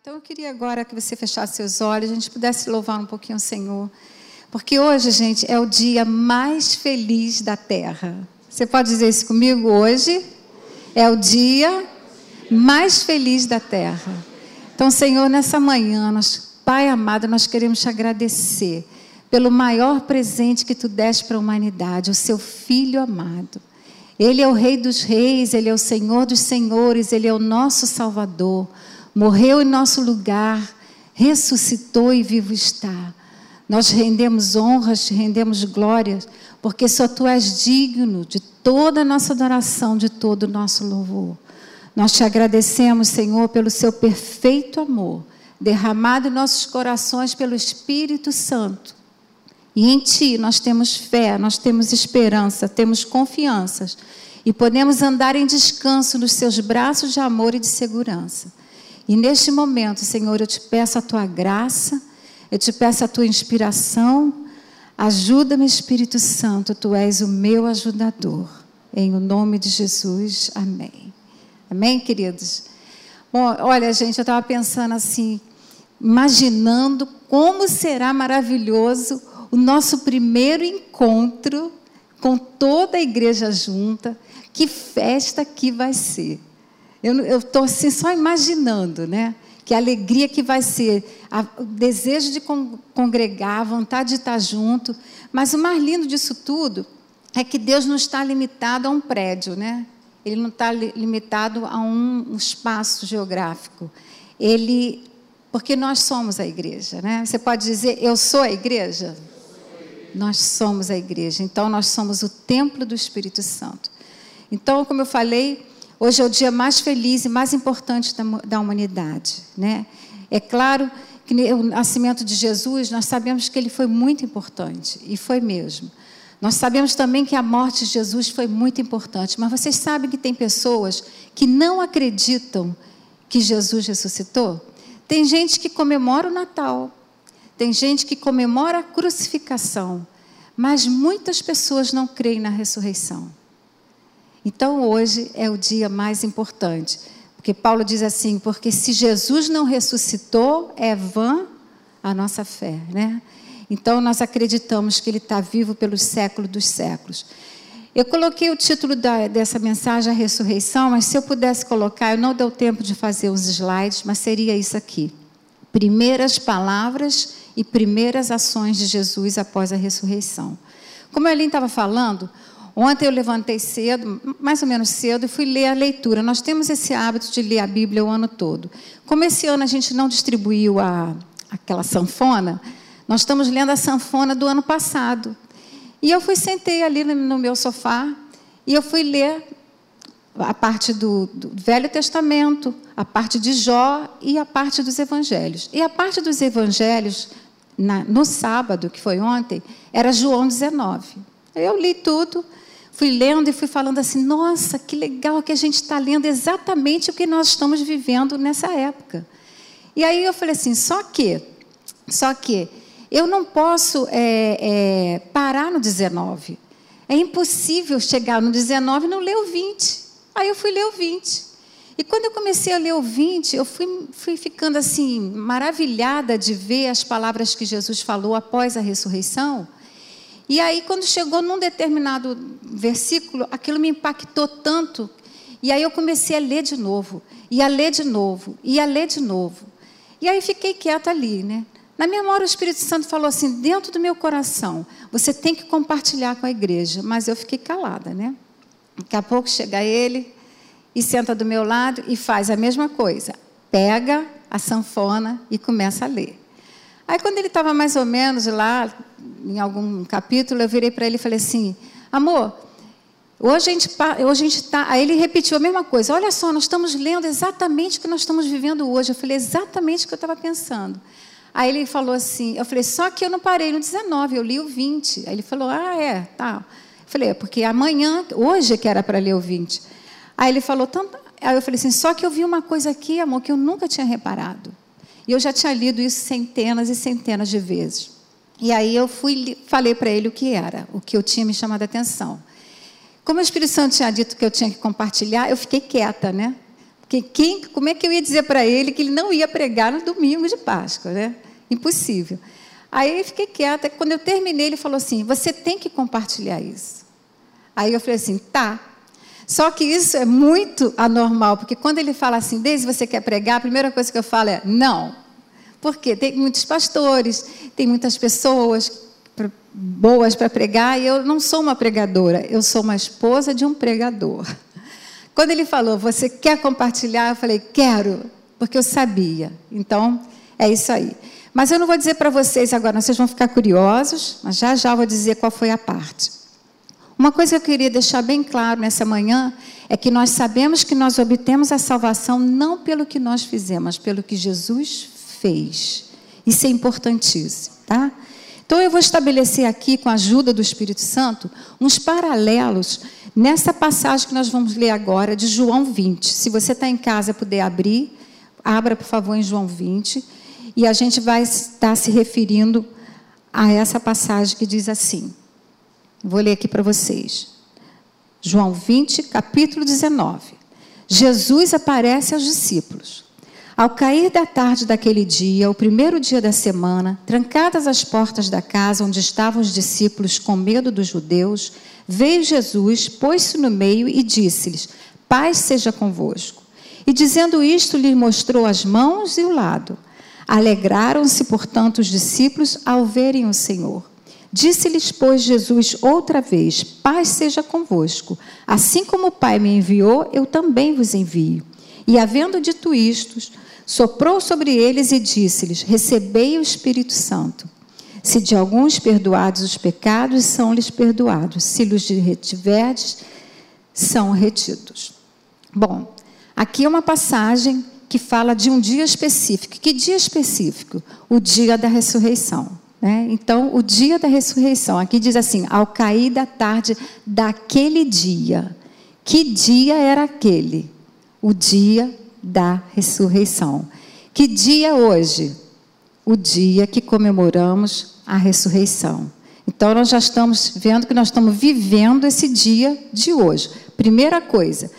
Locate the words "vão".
333.16-333.26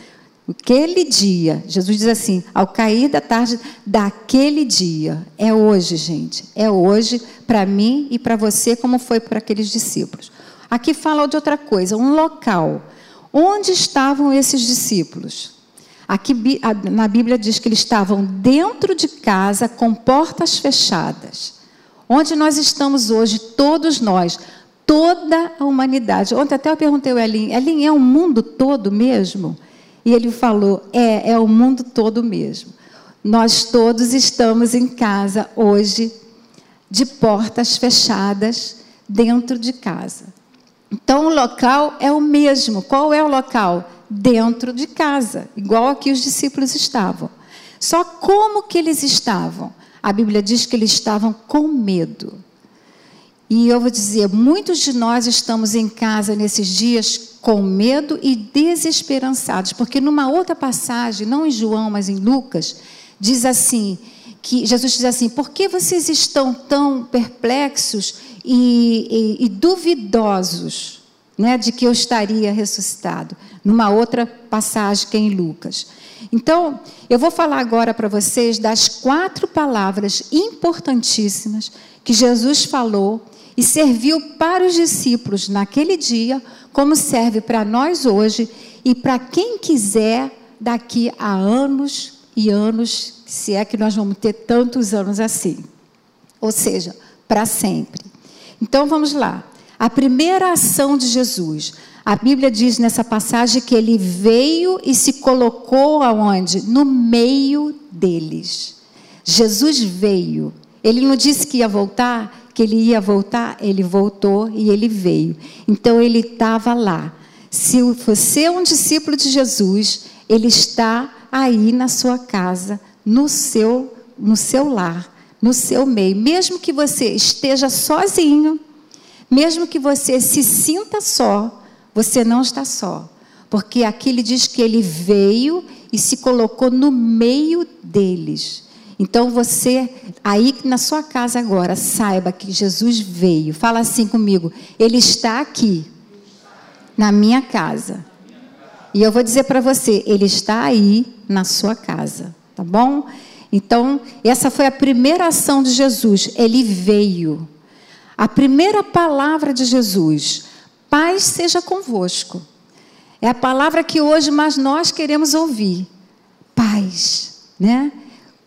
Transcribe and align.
aquele 0.51 1.05
dia, 1.05 1.63
Jesus 1.67 1.97
diz 1.97 2.07
assim, 2.07 2.43
ao 2.53 2.67
cair 2.67 3.09
da 3.09 3.21
tarde 3.21 3.59
daquele 3.85 4.65
dia, 4.65 5.25
é 5.37 5.53
hoje, 5.53 5.95
gente, 5.95 6.45
é 6.55 6.69
hoje 6.69 7.21
para 7.45 7.65
mim 7.65 8.07
e 8.09 8.17
para 8.17 8.35
você, 8.35 8.75
como 8.75 8.99
foi 8.99 9.19
para 9.19 9.39
aqueles 9.39 9.69
discípulos. 9.69 10.31
Aqui 10.69 10.93
fala 10.93 11.27
de 11.27 11.35
outra 11.35 11.57
coisa, 11.57 11.97
um 11.97 12.13
local. 12.13 12.81
Onde 13.33 13.71
estavam 13.71 14.31
esses 14.33 14.61
discípulos? 14.61 15.59
Aqui 16.07 16.33
na 16.91 17.07
Bíblia 17.07 17.37
diz 17.37 17.59
que 17.59 17.67
eles 17.67 17.79
estavam 17.79 18.25
dentro 18.25 18.95
de 18.95 19.07
casa 19.07 19.69
com 19.69 19.93
portas 19.93 20.57
fechadas. 20.57 21.59
Onde 22.07 22.35
nós 22.35 22.57
estamos 22.57 23.11
hoje, 23.11 23.37
todos 23.37 24.01
nós, 24.01 24.39
toda 24.85 25.51
a 25.59 25.63
humanidade. 25.63 26.33
Ontem 26.33 26.55
até 26.55 26.71
eu 26.71 26.77
perguntei 26.77 27.11
ao 27.11 27.19
Elin, 27.19 27.53
Elin, 27.53 27.85
é 27.85 27.91
o 27.91 27.99
mundo 27.99 28.41
todo 28.41 28.91
mesmo? 28.91 29.55
E 30.03 30.13
ele 30.13 30.31
falou, 30.31 30.87
é, 30.93 31.31
é 31.31 31.39
o 31.39 31.47
mundo 31.47 31.83
todo 31.83 32.23
mesmo. 32.23 32.73
Nós 33.23 33.65
todos 33.65 34.13
estamos 34.13 34.73
em 34.73 34.87
casa 34.87 35.49
hoje, 35.55 36.11
de 36.89 37.05
portas 37.05 37.77
fechadas, 37.77 38.77
dentro 39.07 39.59
de 39.59 39.73
casa. 39.73 40.25
Então 40.91 41.27
o 41.27 41.33
local 41.33 41.95
é 41.99 42.11
o 42.11 42.21
mesmo. 42.21 42.81
Qual 42.81 43.13
é 43.13 43.23
o 43.23 43.27
local? 43.27 43.85
dentro 44.09 44.73
de 44.73 44.87
casa, 44.87 45.47
igual 45.55 45.87
aqui 45.87 46.11
os 46.11 46.23
discípulos 46.23 46.73
estavam. 46.73 47.29
Só 47.79 48.03
como 48.03 48.63
que 48.63 48.77
eles 48.77 49.03
estavam? 49.03 49.73
A 50.01 50.11
Bíblia 50.11 50.41
diz 50.41 50.65
que 50.65 50.75
eles 50.75 50.91
estavam 50.91 51.33
com 51.47 51.67
medo. 51.67 52.33
E 53.49 53.67
eu 53.67 53.79
vou 53.79 53.89
dizer, 53.89 54.29
muitos 54.29 54.79
de 54.79 54.93
nós 54.93 55.25
estamos 55.25 55.73
em 55.73 55.89
casa 55.89 56.35
nesses 56.35 56.67
dias 56.67 57.31
com 57.41 57.61
medo 57.61 58.19
e 58.21 58.35
desesperançados, 58.35 59.73
porque 59.73 59.99
numa 59.99 60.29
outra 60.29 60.55
passagem, 60.55 61.25
não 61.25 61.45
em 61.45 61.51
João, 61.51 61.89
mas 61.89 62.09
em 62.09 62.15
Lucas, 62.15 62.75
diz 63.19 63.45
assim, 63.45 63.97
que 64.41 64.65
Jesus 64.65 64.93
diz 64.93 65.05
assim: 65.05 65.29
por 65.29 65.49
que 65.49 65.67
vocês 65.67 66.09
estão 66.09 66.53
tão 66.53 67.03
perplexos 67.03 68.15
e, 68.45 69.37
e, 69.39 69.45
e 69.45 69.49
duvidosos? 69.49 70.99
né, 71.39 71.57
de 71.57 71.71
que 71.71 71.87
eu 71.87 71.91
estaria 71.93 72.51
ressuscitado, 72.51 73.33
numa 73.63 73.89
outra 73.89 74.25
passagem 74.25 75.07
que 75.07 75.15
é 75.15 75.21
em 75.21 75.29
Lucas. 75.29 75.87
Então, 76.33 76.81
eu 77.09 77.17
vou 77.17 77.31
falar 77.31 77.59
agora 77.59 77.93
para 77.93 78.09
vocês 78.09 78.59
das 78.59 78.89
quatro 78.89 79.47
palavras 79.47 80.23
importantíssimas 80.33 81.71
que 82.03 82.11
Jesus 82.11 82.65
falou 82.65 83.25
e 83.59 83.63
serviu 83.63 84.21
para 84.37 84.65
os 84.65 84.73
discípulos 84.73 85.49
naquele 85.49 85.97
dia, 85.97 86.41
como 86.71 86.95
serve 86.95 87.41
para 87.41 87.65
nós 87.65 88.05
hoje 88.05 88.49
e 88.85 88.95
para 88.95 89.19
quem 89.19 89.57
quiser 89.57 90.31
daqui 90.57 91.11
a 91.19 91.33
anos 91.33 92.19
e 92.37 92.49
anos, 92.49 93.15
se 93.25 93.51
é 93.51 93.65
que 93.65 93.75
nós 93.75 93.93
vamos 93.93 94.17
ter 94.17 94.31
tantos 94.31 94.93
anos 94.93 95.19
assim. 95.19 95.57
Ou 96.39 96.53
seja, 96.53 96.95
para 97.27 97.45
sempre. 97.45 97.99
Então 98.61 98.87
vamos 98.87 99.11
lá. 99.11 99.43
A 99.77 99.89
primeira 99.89 100.53
ação 100.53 100.97
de 100.97 101.07
Jesus. 101.07 101.73
A 102.05 102.15
Bíblia 102.15 102.49
diz 102.49 102.79
nessa 102.79 103.03
passagem 103.03 103.61
que 103.61 103.75
ele 103.75 103.97
veio 103.97 104.79
e 104.85 104.95
se 104.95 105.15
colocou 105.15 106.01
aonde? 106.01 106.61
No 106.61 106.85
meio 106.85 107.75
deles. 107.91 108.77
Jesus 109.25 109.81
veio. 109.81 110.53
Ele 110.81 111.01
não 111.01 111.17
disse 111.17 111.45
que 111.45 111.57
ia 111.57 111.67
voltar, 111.67 112.48
que 112.59 112.63
ele 112.63 112.75
ia 112.75 112.99
voltar, 112.99 113.55
ele 113.61 113.81
voltou 113.81 114.49
e 114.49 114.69
ele 114.69 114.89
veio. 114.89 115.33
Então 115.65 116.01
ele 116.01 116.19
estava 116.19 116.73
lá. 116.73 117.15
Se 117.49 117.81
você 117.81 118.41
é 118.41 118.51
um 118.51 118.63
discípulo 118.63 119.15
de 119.15 119.29
Jesus, 119.29 120.07
ele 120.27 120.47
está 120.47 121.09
aí 121.31 121.71
na 121.71 121.87
sua 121.87 122.19
casa, 122.19 122.77
no 123.05 123.29
seu, 123.29 123.93
no 124.17 124.35
seu 124.35 124.67
lar, 124.67 125.09
no 125.41 125.53
seu 125.53 125.85
meio. 125.85 126.17
Mesmo 126.17 126.59
que 126.59 126.73
você 126.73 127.05
esteja 127.13 127.69
sozinho, 127.69 128.59
mesmo 129.31 129.65
que 129.65 129.79
você 129.79 130.19
se 130.19 130.43
sinta 130.43 130.99
só, 130.99 131.63
você 131.95 132.25
não 132.25 132.41
está 132.41 132.65
só. 132.65 133.09
Porque 133.49 133.85
aqui 133.85 134.09
ele 134.09 134.21
diz 134.21 134.47
que 134.47 134.61
ele 134.61 134.81
veio 134.81 135.63
e 135.93 135.97
se 135.97 136.17
colocou 136.17 136.69
no 136.69 136.91
meio 136.91 137.65
deles. 137.81 138.65
Então 138.99 139.31
você, 139.31 139.89
aí 140.21 140.53
na 140.65 140.77
sua 140.77 141.01
casa 141.01 141.39
agora, 141.39 141.73
saiba 141.73 142.33
que 142.33 142.51
Jesus 142.51 142.99
veio. 142.99 143.53
Fala 143.53 143.79
assim 143.79 144.05
comigo: 144.05 144.51
Ele 144.77 144.97
está 144.97 145.39
aqui, 145.39 145.85
na 146.97 147.09
minha 147.09 147.41
casa. 147.41 148.05
E 148.93 149.01
eu 149.01 149.11
vou 149.11 149.23
dizer 149.23 149.43
para 149.43 149.61
você, 149.61 150.03
ele 150.05 150.25
está 150.25 150.63
aí 150.63 151.05
na 151.29 151.45
sua 151.45 151.75
casa, 151.75 152.35
tá 152.55 152.63
bom? 152.63 153.05
Então, 153.51 154.01
essa 154.23 154.51
foi 154.51 154.65
a 154.65 154.71
primeira 154.71 155.27
ação 155.27 155.63
de 155.63 155.71
Jesus. 155.71 156.31
Ele 156.35 156.63
veio. 156.63 157.47
A 158.17 158.27
primeira 158.27 158.83
palavra 158.83 159.53
de 159.53 159.63
Jesus: 159.63 160.45
paz 160.89 161.23
seja 161.23 161.61
convosco. 161.61 162.41
É 163.21 163.29
a 163.29 163.33
palavra 163.33 163.83
que 163.83 164.01
hoje 164.01 164.29
mais 164.29 164.57
nós 164.57 164.91
queremos 164.91 165.33
ouvir. 165.33 165.87
Paz, 166.53 167.43
né? 167.59 167.91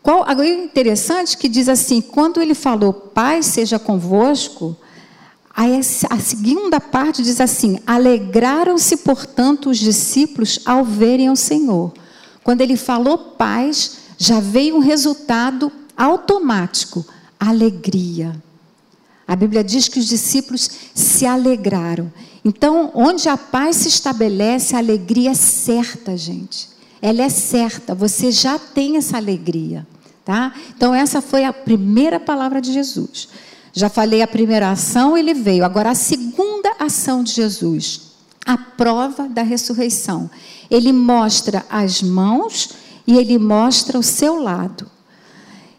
Qual, 0.03 0.27
é 0.29 0.49
interessante 0.49 1.37
que 1.37 1.49
diz 1.49 1.69
assim, 1.69 2.01
quando 2.01 2.43
ele 2.43 2.55
falou 2.55 2.93
paz 2.93 3.47
seja 3.47 3.79
convosco, 3.79 4.77
a 5.55 6.19
segunda 6.19 6.81
parte 6.81 7.23
diz 7.23 7.41
assim: 7.41 7.79
alegraram-se, 7.87 8.97
portanto, 8.99 9.71
os 9.71 9.79
discípulos 9.79 10.61
ao 10.65 10.85
verem 10.85 11.31
o 11.31 11.37
Senhor. 11.37 11.93
Quando 12.43 12.63
ele 12.63 12.77
falou 12.77 13.17
paz, 13.17 13.99
já 14.19 14.41
veio 14.41 14.77
um 14.77 14.81
resultado 14.81 15.71
automático: 15.97 17.05
alegria. 17.39 18.35
A 19.29 19.37
Bíblia 19.37 19.63
diz 19.63 19.87
que 19.89 20.01
os 20.01 20.07
discípulos 20.07 20.69
se 20.95 21.25
alegraram. 21.25 22.13
Então, 22.45 22.91
onde 22.93 23.29
a 23.29 23.37
paz 23.37 23.77
se 23.77 23.89
estabelece, 23.89 24.75
a 24.75 24.79
alegria 24.79 25.31
é 25.31 25.35
certa, 25.35 26.17
gente. 26.17 26.72
Ela 27.03 27.23
é 27.23 27.29
certa, 27.29 27.97
você 27.97 28.31
já 28.31 28.61
tem 28.61 28.97
essa 28.97 29.17
alegria, 29.17 29.85
tá? 30.25 30.55
Então, 30.77 30.95
essa 30.95 31.21
foi 31.21 31.45
a 31.45 31.53
primeira 31.53 32.21
palavra 32.21 32.61
de 32.61 32.73
Jesus. 32.73 33.29
Já 33.73 33.89
falei 33.89 34.23
a 34.23 34.29
primeira 34.29 34.71
ação, 34.71 35.19
ele 35.19 35.35
veio. 35.35 35.65
Agora, 35.65 35.91
a 35.91 35.95
segunda 35.97 36.71
ação 36.79 37.25
de 37.25 37.33
Jesus, 37.33 38.13
a 38.47 38.57
prova 38.57 39.29
da 39.29 39.43
ressurreição. 39.43 40.31
Ele 40.71 40.93
mostra 40.93 41.67
as 41.69 42.03
mãos 42.03 42.71
e 43.07 43.17
ele 43.17 43.37
mostra 43.37 43.99
o 43.99 44.03
seu 44.03 44.41
lado. 44.41 44.87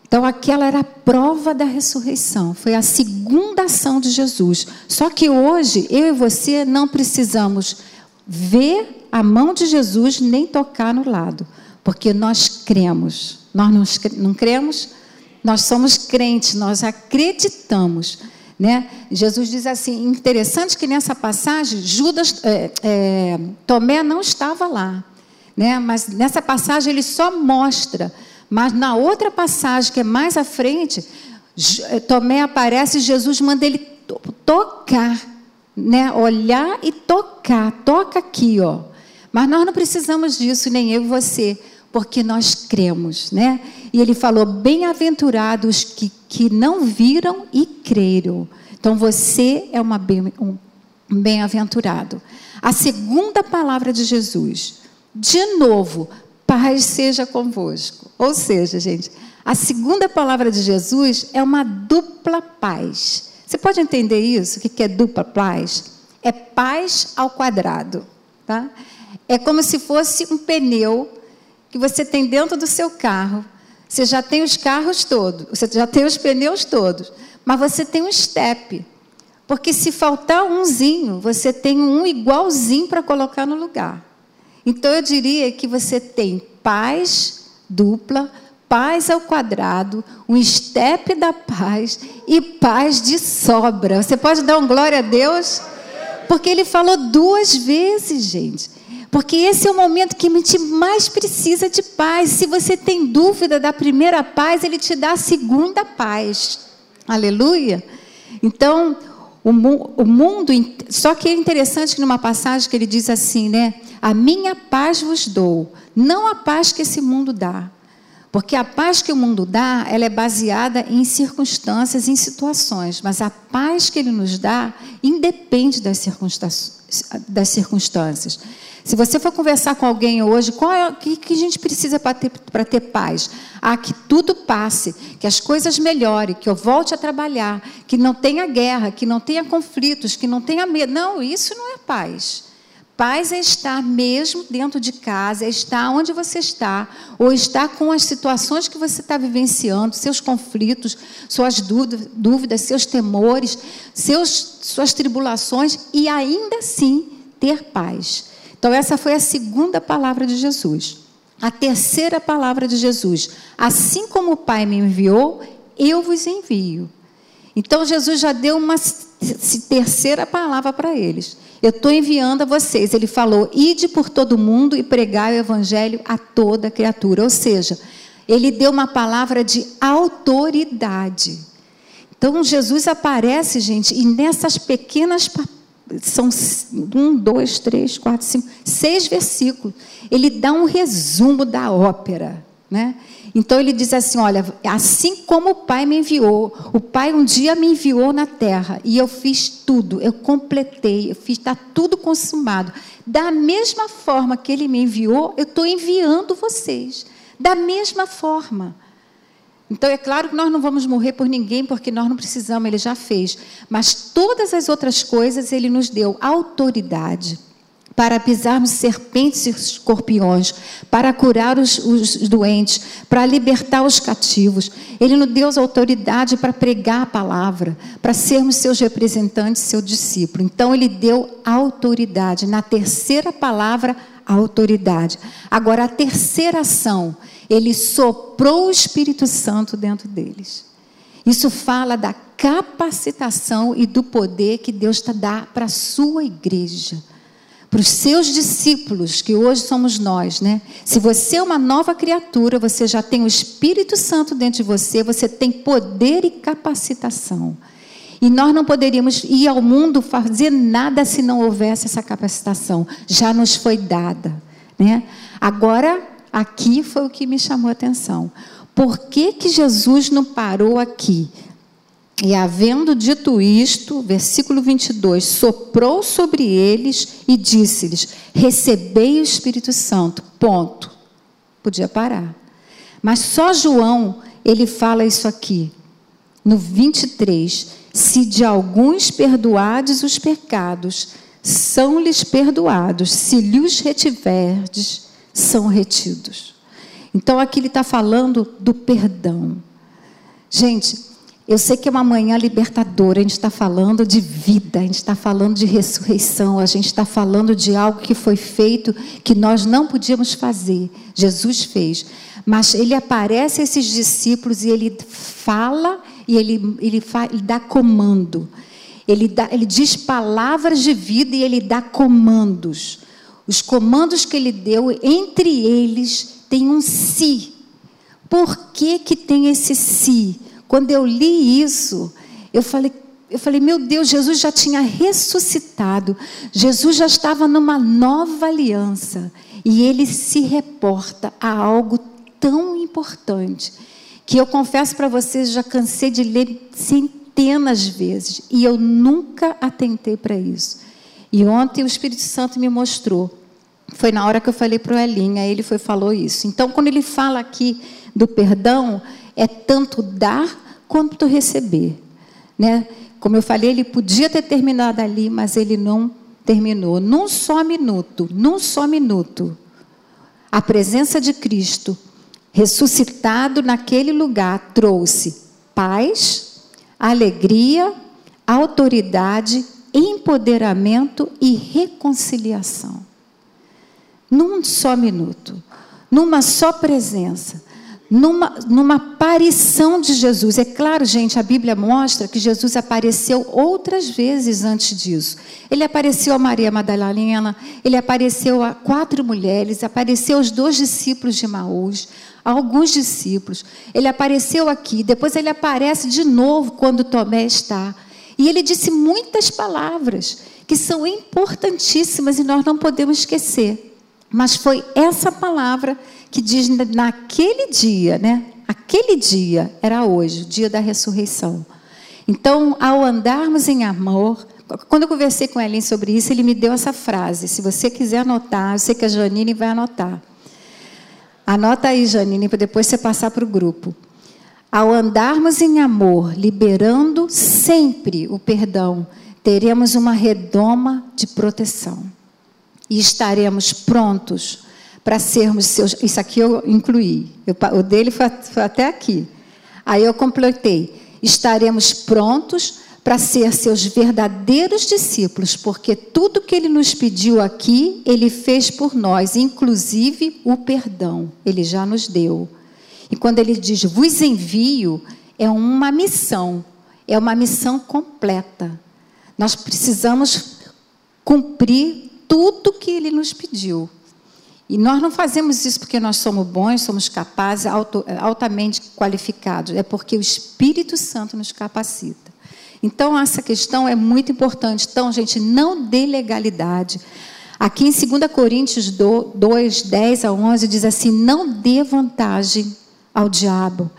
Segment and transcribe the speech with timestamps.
[0.06, 4.68] Então, aquela era a prova da ressurreição, foi a segunda ação de Jesus.
[4.88, 7.77] Só que hoje, eu e você não precisamos
[8.25, 11.46] ver a mão de Jesus nem tocar no lado,
[11.84, 13.39] porque nós cremos.
[13.53, 14.89] Nós não cremos?
[15.44, 18.20] Nós somos crentes, nós acreditamos.
[18.58, 18.89] Né?
[19.12, 25.03] Jesus diz assim: interessante que nessa passagem, Judas, é, é, Tomé não estava lá,
[25.56, 25.80] né?
[25.80, 28.12] mas nessa passagem ele só mostra
[28.53, 31.03] mas na outra passagem, que é mais à frente,
[32.08, 33.80] Tomé aparece e Jesus manda ele
[34.46, 35.20] tocar,
[35.75, 36.12] né?
[36.12, 37.72] Olhar e tocar.
[37.84, 38.82] Toca aqui, ó.
[39.32, 41.58] Mas nós não precisamos disso, nem eu e você,
[41.92, 43.60] porque nós cremos, né?
[43.92, 48.48] E ele falou: bem-aventurados que, que não viram e creram.
[48.80, 50.58] Então você é uma bem, um
[51.10, 52.22] bem-aventurado.
[52.62, 54.82] A segunda palavra de Jesus,
[55.15, 56.10] de novo,
[56.46, 58.12] paz seja convosco.
[58.18, 59.12] Ou seja, gente,
[59.44, 63.32] a segunda palavra de Jesus é uma dupla paz.
[63.45, 64.59] Você pode entender isso?
[64.59, 65.91] O que é dupla paz?
[66.21, 68.05] É paz ao quadrado.
[68.45, 68.69] Tá?
[69.27, 71.09] É como se fosse um pneu
[71.69, 73.43] que você tem dentro do seu carro.
[73.88, 77.12] Você já tem os carros todos, você já tem os pneus todos,
[77.45, 78.83] mas você tem um step.
[79.45, 84.03] Porque se faltar umzinho, você tem um igualzinho para colocar no lugar.
[84.65, 88.31] Então eu diria que você tem paz dupla,
[88.74, 94.01] paz ao quadrado, um step da paz e paz de sobra.
[94.01, 95.62] Você pode dar um glória a Deus?
[96.27, 98.72] Porque ele falou duas vezes, gente.
[99.12, 102.32] Porque esse é o momento que a gente mais precisa de paz.
[102.32, 106.62] Se você tem dúvida da primeira paz, ele te dá a segunda paz.
[107.08, 107.84] Aleluia.
[108.42, 108.98] Então,
[109.44, 110.51] o, o mundo.
[110.89, 113.75] Só que é interessante que numa passagem que ele diz assim, né?
[114.01, 117.70] A minha paz vos dou, não a paz que esse mundo dá.
[118.33, 123.21] Porque a paz que o mundo dá, ela é baseada em circunstâncias, em situações, mas
[123.21, 124.73] a paz que ele nos dá
[125.03, 126.79] independe das circunstâncias.
[128.83, 131.99] Se você for conversar com alguém hoje, qual é o que, que a gente precisa
[131.99, 133.29] para ter, ter paz?
[133.61, 138.15] Ah, que tudo passe, que as coisas melhorem, que eu volte a trabalhar, que não
[138.15, 140.91] tenha guerra, que não tenha conflitos, que não tenha medo.
[140.91, 142.45] Não, isso não é paz.
[142.95, 147.91] Paz é estar mesmo dentro de casa, é estar onde você está, ou estar com
[147.91, 150.95] as situações que você está vivenciando, seus conflitos,
[151.27, 153.57] suas dúvidas, seus temores,
[153.95, 157.09] seus, suas tribulações, e ainda assim
[157.39, 158.25] ter paz.
[158.57, 161.00] Então, essa foi a segunda palavra de Jesus.
[161.41, 165.41] A terceira palavra de Jesus: Assim como o Pai me enviou,
[165.77, 166.89] eu vos envio.
[167.55, 168.77] Então, Jesus já deu uma
[169.70, 171.38] terceira palavra para eles.
[171.62, 172.94] Eu estou enviando a vocês.
[172.94, 177.24] Ele falou: ide por todo mundo e pregai o evangelho a toda criatura.
[177.24, 177.80] Ou seja,
[178.27, 181.39] ele deu uma palavra de autoridade.
[182.18, 185.30] Então Jesus aparece, gente, e nessas pequenas
[186.01, 186.30] são
[186.96, 189.74] um, dois, três, quatro, cinco, seis versículos.
[190.10, 192.96] Ele dá um resumo da ópera, né?
[193.36, 197.53] Então ele diz assim: Olha, assim como o Pai me enviou, o Pai um dia
[197.53, 202.74] me enviou na terra e eu fiz tudo, eu completei, eu fiz, está tudo consumado.
[203.06, 207.06] Da mesma forma que ele me enviou, eu estou enviando vocês.
[207.39, 208.75] Da mesma forma.
[209.70, 212.80] Então é claro que nós não vamos morrer por ninguém, porque nós não precisamos, ele
[212.80, 213.38] já fez.
[213.70, 217.38] Mas todas as outras coisas ele nos deu autoridade
[217.95, 220.53] para pisarmos serpentes e escorpiões,
[220.89, 224.71] para curar os, os, doentes, para libertar os cativos.
[225.00, 230.43] Ele nos deu autoridade para pregar a palavra, para sermos seus representantes, seu discípulo.
[230.43, 232.47] Então, ele deu autoridade.
[232.47, 233.95] Na terceira palavra,
[234.25, 235.19] autoridade.
[235.51, 237.15] Agora, a terceira ação,
[237.50, 240.65] ele soprou o Espírito Santo dentro deles.
[241.25, 247.01] Isso fala da capacitação e do poder que Deus dá para a sua igreja
[247.74, 250.62] para os seus discípulos, que hoje somos nós, né?
[250.86, 255.01] Se você é uma nova criatura, você já tem o Espírito Santo dentro de você,
[255.01, 257.58] você tem poder e capacitação.
[258.22, 262.86] E nós não poderíamos ir ao mundo fazer nada se não houvesse essa capacitação.
[263.08, 264.39] Já nos foi dada,
[264.77, 265.01] né?
[265.42, 266.00] Agora,
[266.32, 268.32] aqui foi o que me chamou a atenção.
[268.75, 271.27] Por que, que Jesus não parou aqui?
[272.22, 280.22] E havendo dito isto, versículo 22, soprou sobre eles e disse-lhes: Recebei o Espírito Santo.
[280.39, 280.91] Ponto.
[281.62, 282.36] Podia parar.
[283.01, 285.72] Mas só João, ele fala isso aqui.
[286.46, 291.10] No 23, se de alguns perdoardes os pecados,
[291.41, 296.53] são-lhes perdoados, se lhes retiverdes, são retidos.
[297.13, 299.58] Então aqui ele está falando do perdão.
[300.50, 301.12] Gente,
[301.45, 304.95] eu sei que é uma manhã libertadora, a gente está falando de vida, a gente
[304.95, 309.65] está falando de ressurreição, a gente está falando de algo que foi feito que nós
[309.65, 310.89] não podíamos fazer.
[311.13, 312.05] Jesus fez.
[312.45, 317.59] Mas ele aparece a esses discípulos e ele fala e ele, ele, fa, ele dá
[317.59, 318.47] comando.
[319.05, 323.00] Ele, dá, ele diz palavras de vida e ele dá comandos.
[323.45, 327.51] Os comandos que ele deu, entre eles, tem um si.
[328.29, 330.39] Por que, que tem esse si?
[330.67, 332.13] Quando eu li isso,
[332.53, 332.91] eu falei,
[333.29, 336.15] eu falei, meu Deus, Jesus já tinha ressuscitado,
[336.51, 339.32] Jesus já estava numa nova aliança,
[339.65, 341.98] e ele se reporta a algo
[342.39, 343.74] tão importante,
[344.25, 349.58] que eu confesso para vocês, já cansei de ler centenas de vezes, e eu nunca
[349.60, 350.79] atentei para isso.
[351.32, 353.39] E ontem o Espírito Santo me mostrou.
[353.96, 356.46] Foi na hora que eu falei para o Elinha, ele foi falou isso.
[356.46, 357.82] Então, quando ele fala aqui
[358.15, 359.01] do perdão,
[359.35, 362.01] é tanto dar quanto receber.
[362.57, 362.87] Né?
[363.19, 366.11] Como eu falei, ele podia ter terminado ali, mas ele não
[366.46, 367.00] terminou.
[367.00, 369.57] Num só minuto, num só minuto,
[370.51, 371.98] a presença de Cristo
[372.51, 375.41] ressuscitado naquele lugar trouxe
[375.74, 376.61] paz,
[377.00, 377.93] alegria,
[378.46, 383.03] autoridade, empoderamento e reconciliação.
[384.29, 385.61] Num só minuto,
[386.11, 387.63] numa só presença
[388.13, 390.59] numa, numa aparição de Jesus.
[390.59, 395.37] É claro, gente, a Bíblia mostra que Jesus apareceu outras vezes antes disso.
[395.69, 401.47] Ele apareceu a Maria Madalena, ele apareceu a quatro mulheres, apareceu aos dois discípulos de
[401.47, 402.07] Maús,
[402.45, 403.65] a alguns discípulos.
[403.95, 407.95] Ele apareceu aqui, depois ele aparece de novo quando Tomé está.
[408.37, 413.97] E ele disse muitas palavras que são importantíssimas e nós não podemos esquecer.
[414.29, 415.97] Mas foi essa palavra
[416.33, 418.43] que diz naquele dia, né?
[418.67, 421.63] Aquele dia era hoje, o dia da ressurreição.
[422.27, 424.48] Então, ao andarmos em amor,
[424.89, 427.48] quando eu conversei com Ellen sobre isso, ele me deu essa frase.
[427.48, 430.19] Se você quiser anotar, eu sei que a Janine vai anotar.
[431.46, 433.93] Anota aí, Janine, para depois você passar para o grupo.
[434.72, 439.05] Ao andarmos em amor, liberando sempre o perdão,
[439.43, 442.03] teremos uma redoma de proteção.
[442.89, 444.63] E estaremos prontos
[445.03, 445.96] para sermos seus.
[446.01, 447.31] Isso aqui eu incluí.
[447.46, 449.27] Eu, o dele foi, foi até aqui.
[449.85, 450.94] Aí eu completei.
[451.22, 458.29] Estaremos prontos para ser seus verdadeiros discípulos, porque tudo que ele nos pediu aqui, ele
[458.29, 461.29] fez por nós, inclusive o perdão.
[461.46, 462.48] Ele já nos deu.
[463.11, 465.01] E quando ele diz vos envio,
[465.37, 466.63] é uma missão,
[467.05, 468.79] é uma missão completa.
[469.37, 470.59] Nós precisamos
[471.25, 473.89] cumprir tudo que ele nos pediu.
[474.69, 477.65] E nós não fazemos isso porque nós somos bons, somos capazes,
[478.19, 479.75] altamente qualificados.
[479.75, 482.31] É porque o Espírito Santo nos capacita.
[482.81, 484.87] Então, essa questão é muito importante.
[484.89, 486.99] Então, gente, não dê legalidade.
[487.59, 492.75] Aqui em 2 Coríntios 2, 10 a 11, diz assim: Não dê vantagem
[493.13, 493.89] ao diabo.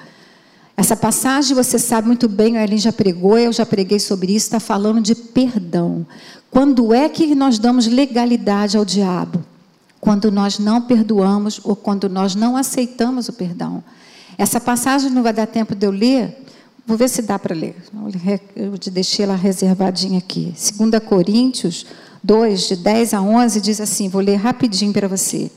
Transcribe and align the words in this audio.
Essa 0.76 0.96
passagem 0.96 1.54
você 1.54 1.78
sabe 1.78 2.08
muito 2.08 2.28
bem, 2.28 2.58
a 2.58 2.64
Ellen 2.64 2.78
já 2.78 2.92
pregou, 2.92 3.38
eu 3.38 3.52
já 3.52 3.64
preguei 3.64 4.00
sobre 4.00 4.34
isso, 4.34 4.46
está 4.46 4.58
falando 4.58 5.00
de 5.00 5.14
perdão. 5.14 6.04
Quando 6.50 6.92
é 6.92 7.08
que 7.08 7.32
nós 7.34 7.58
damos 7.58 7.86
legalidade 7.86 8.76
ao 8.76 8.84
diabo? 8.84 9.44
Quando 10.04 10.30
nós 10.30 10.58
não 10.58 10.82
perdoamos 10.82 11.58
ou 11.64 11.74
quando 11.74 12.10
nós 12.10 12.34
não 12.34 12.58
aceitamos 12.58 13.26
o 13.30 13.32
perdão. 13.32 13.82
Essa 14.36 14.60
passagem 14.60 15.10
não 15.10 15.22
vai 15.22 15.32
dar 15.32 15.46
tempo 15.46 15.74
de 15.74 15.86
eu 15.86 15.90
ler, 15.90 16.44
vou 16.86 16.98
ver 16.98 17.08
se 17.08 17.22
dá 17.22 17.38
para 17.38 17.54
ler. 17.54 17.74
Eu 18.54 18.72
deixei 18.92 19.24
ela 19.24 19.34
reservadinha 19.34 20.18
aqui. 20.18 20.52
2 20.78 21.02
Coríntios 21.02 21.86
2, 22.22 22.68
de 22.68 22.76
10 22.76 23.14
a 23.14 23.22
11, 23.22 23.60
diz 23.62 23.80
assim: 23.80 24.10
vou 24.10 24.20
ler 24.20 24.36
rapidinho 24.36 24.92
para 24.92 25.08
você. 25.08 25.50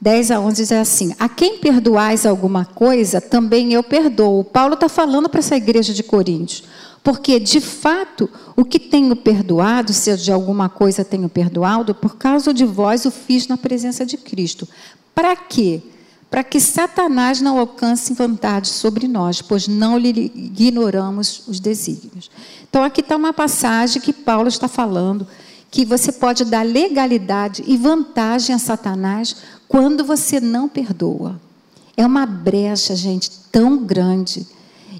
10 0.00 0.30
a 0.30 0.40
11 0.40 0.56
diz 0.56 0.72
assim: 0.72 1.14
A 1.18 1.28
quem 1.28 1.58
perdoais 1.58 2.24
alguma 2.24 2.64
coisa, 2.64 3.20
também 3.20 3.74
eu 3.74 3.82
perdoo. 3.82 4.42
Paulo 4.42 4.72
está 4.72 4.88
falando 4.88 5.28
para 5.28 5.40
essa 5.40 5.54
igreja 5.54 5.92
de 5.92 6.02
Coríntios. 6.02 6.64
Porque, 7.02 7.40
de 7.40 7.60
fato, 7.60 8.30
o 8.56 8.64
que 8.64 8.78
tenho 8.78 9.16
perdoado, 9.16 9.92
se 9.92 10.16
de 10.16 10.30
alguma 10.30 10.68
coisa 10.68 11.04
tenho 11.04 11.28
perdoado, 11.28 11.94
por 11.94 12.16
causa 12.16 12.54
de 12.54 12.64
vós 12.64 13.04
o 13.04 13.10
fiz 13.10 13.48
na 13.48 13.56
presença 13.56 14.06
de 14.06 14.16
Cristo. 14.16 14.68
Para 15.12 15.34
quê? 15.34 15.82
Para 16.30 16.44
que 16.44 16.60
Satanás 16.60 17.40
não 17.40 17.58
alcance 17.58 18.14
vantagem 18.14 18.72
sobre 18.72 19.08
nós, 19.08 19.42
pois 19.42 19.66
não 19.66 19.98
lhe 19.98 20.32
ignoramos 20.34 21.42
os 21.48 21.58
desígnios. 21.58 22.30
Então, 22.70 22.84
aqui 22.84 23.00
está 23.00 23.16
uma 23.16 23.32
passagem 23.32 24.00
que 24.00 24.12
Paulo 24.12 24.48
está 24.48 24.68
falando, 24.68 25.26
que 25.70 25.84
você 25.84 26.12
pode 26.12 26.44
dar 26.44 26.64
legalidade 26.64 27.64
e 27.66 27.76
vantagem 27.76 28.54
a 28.54 28.58
Satanás 28.58 29.36
quando 29.66 30.04
você 30.04 30.40
não 30.40 30.68
perdoa. 30.68 31.40
É 31.96 32.06
uma 32.06 32.24
brecha, 32.26 32.94
gente, 32.94 33.30
tão 33.50 33.78
grande 33.78 34.46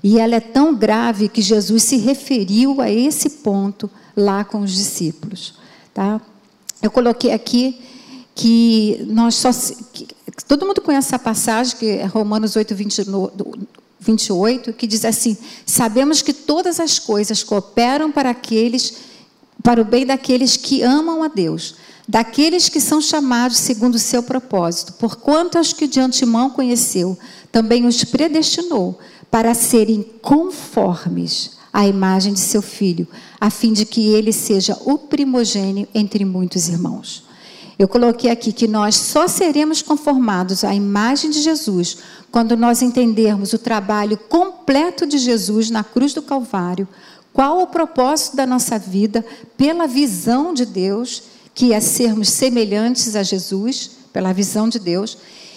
e 0.03 0.19
ela 0.19 0.35
é 0.35 0.41
tão 0.41 0.75
grave 0.75 1.29
que 1.29 1.41
Jesus 1.41 1.85
se 1.85 1.97
referiu 1.97 2.81
a 2.81 2.91
esse 2.91 3.31
ponto 3.31 3.89
lá 4.17 4.45
com 4.45 4.61
os 4.61 4.73
discípulos. 4.73 5.55
Tá? 5.95 6.21
Eu 6.83 6.91
coloquei 6.91 7.33
aqui 7.33 7.81
que 8.35 9.05
nós 9.07 9.37
só. 9.37 9.51
Que, 9.93 10.09
todo 10.49 10.67
mundo 10.67 10.81
conhece 10.81 11.09
essa 11.09 11.19
passagem, 11.19 11.77
que 11.77 11.87
é 11.87 12.05
Romanos 12.05 12.57
8, 12.57 12.75
20, 12.75 13.03
28, 14.01 14.73
que 14.73 14.87
diz 14.87 15.05
assim: 15.05 15.37
Sabemos 15.65 16.21
que 16.21 16.33
todas 16.33 16.81
as 16.81 16.99
coisas 16.99 17.45
cooperam 17.45 18.11
para 18.11 18.31
aqueles, 18.31 18.95
para 19.63 19.81
o 19.81 19.85
bem 19.85 20.05
daqueles 20.05 20.57
que 20.57 20.83
amam 20.83 21.23
a 21.23 21.29
Deus, 21.29 21.77
daqueles 22.09 22.69
que 22.69 22.81
são 22.81 23.01
chamados 23.01 23.59
segundo 23.59 23.95
o 23.95 24.01
seu 24.01 24.23
propósito, 24.23 24.95
porquanto 24.95 25.59
aos 25.59 25.73
que 25.73 25.87
de 25.87 26.01
antemão 26.01 26.51
conheceu, 26.51 27.17
também 27.53 27.87
os 27.87 28.03
predestinou 28.03 28.99
para 29.33 29.55
serem 29.55 30.03
conformes 30.21 31.53
à 31.73 31.89
imagem 31.89 32.35
de 32.35 32.41
seu 32.41 32.61
filho, 32.61 33.09
a 33.41 33.49
fim 33.49 33.73
de 33.73 33.87
que 33.87 34.09
ele 34.11 34.31
seja 34.31 34.79
o 34.85 34.99
primogênio 34.99 35.89
entre 35.95 36.23
muitos 36.23 36.69
irmãos. 36.69 37.25
Eu 37.79 37.89
coloquei 37.89 38.31
aqui 38.31 38.53
que 38.53 38.69
nós 38.69 38.95
só 38.95 39.27
seremos 39.27 39.81
conformados 39.81 40.65
à 40.65 40.75
imagem 40.75 41.31
de 41.31 41.41
Jesus 41.41 41.97
quando 42.31 42.59
nós 42.59 42.83
entendermos 42.83 43.55
o 43.55 43.59
trabalho 43.59 44.19
completo 44.19 45.07
de 45.07 45.17
Jesus 45.17 45.71
na 45.71 45.83
cruz 45.83 46.13
do 46.13 46.21
Calvário, 46.21 46.87
qual 47.33 47.63
o 47.63 47.67
propósito 47.67 48.37
da 48.37 48.45
nossa 48.45 48.79
vida 48.79 49.25
pela 49.57 49.87
visão 49.87 50.53
de 50.53 50.67
Deus, 50.67 51.23
que 51.55 51.73
é 51.73 51.81
sermos 51.81 52.29
semelhantes 52.29 53.17
a 53.17 53.23
Jesus, 53.23 53.93
pela 54.13 54.35
visão 54.35 54.69
de 54.69 54.79
Deus, 54.79 55.17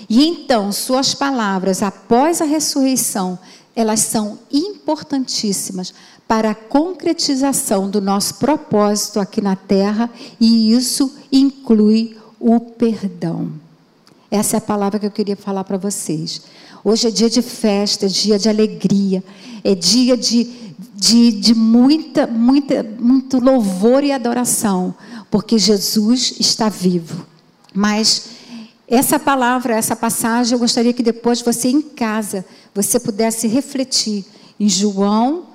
e 0.10 0.26
então 0.26 0.72
suas 0.72 1.14
palavras 1.14 1.84
após 1.84 2.40
a 2.40 2.46
ressurreição 2.46 3.38
elas 3.76 4.00
são 4.00 4.40
importantíssimas 4.52 5.94
para 6.28 6.52
a 6.52 6.56
concretização 6.56 7.90
do 7.90 8.02
nosso 8.02 8.36
propósito 8.36 9.20
aqui 9.20 9.42
na 9.42 9.56
terra 9.56 10.10
e 10.40 10.72
isso 10.72 11.14
inclui 11.32 12.18
o 12.40 12.60
perdão. 12.60 13.52
Essa 14.32 14.58
é 14.58 14.60
a 14.60 14.62
palavra 14.62 15.00
que 15.00 15.06
eu 15.06 15.12
queria 15.12 15.36
falar 15.36 15.64
para 15.64 15.78
vocês. 15.78 16.42
Hoje 16.84 17.08
é 17.08 17.12
dia 17.12 17.30
de 17.30 17.42
festa, 17.42 18.06
é 18.06 18.10
dia 18.10 18.40
de 18.40 18.50
alegria, 18.50 19.24
é 19.64 19.76
dia 19.76 20.16
de, 20.16 20.44
de, 20.96 21.32
de 21.32 21.54
muita, 21.54 22.26
muita, 22.28 22.84
muito 22.84 23.40
louvor 23.40 24.04
e 24.04 24.12
adoração, 24.12 24.96
porque 25.30 25.58
Jesus 25.58 26.36
está 26.40 26.70
vivo. 26.70 27.26
Mas 27.74 28.30
essa 28.88 29.18
palavra, 29.18 29.76
essa 29.76 29.96
passagem, 29.96 30.54
eu 30.54 30.60
gostaria 30.60 30.94
que 30.94 31.02
depois 31.02 31.42
você 31.42 31.70
em 31.70 31.82
casa 31.82 32.46
você 32.76 33.00
pudesse 33.00 33.48
refletir 33.48 34.26
em 34.60 34.68
João. 34.68 35.46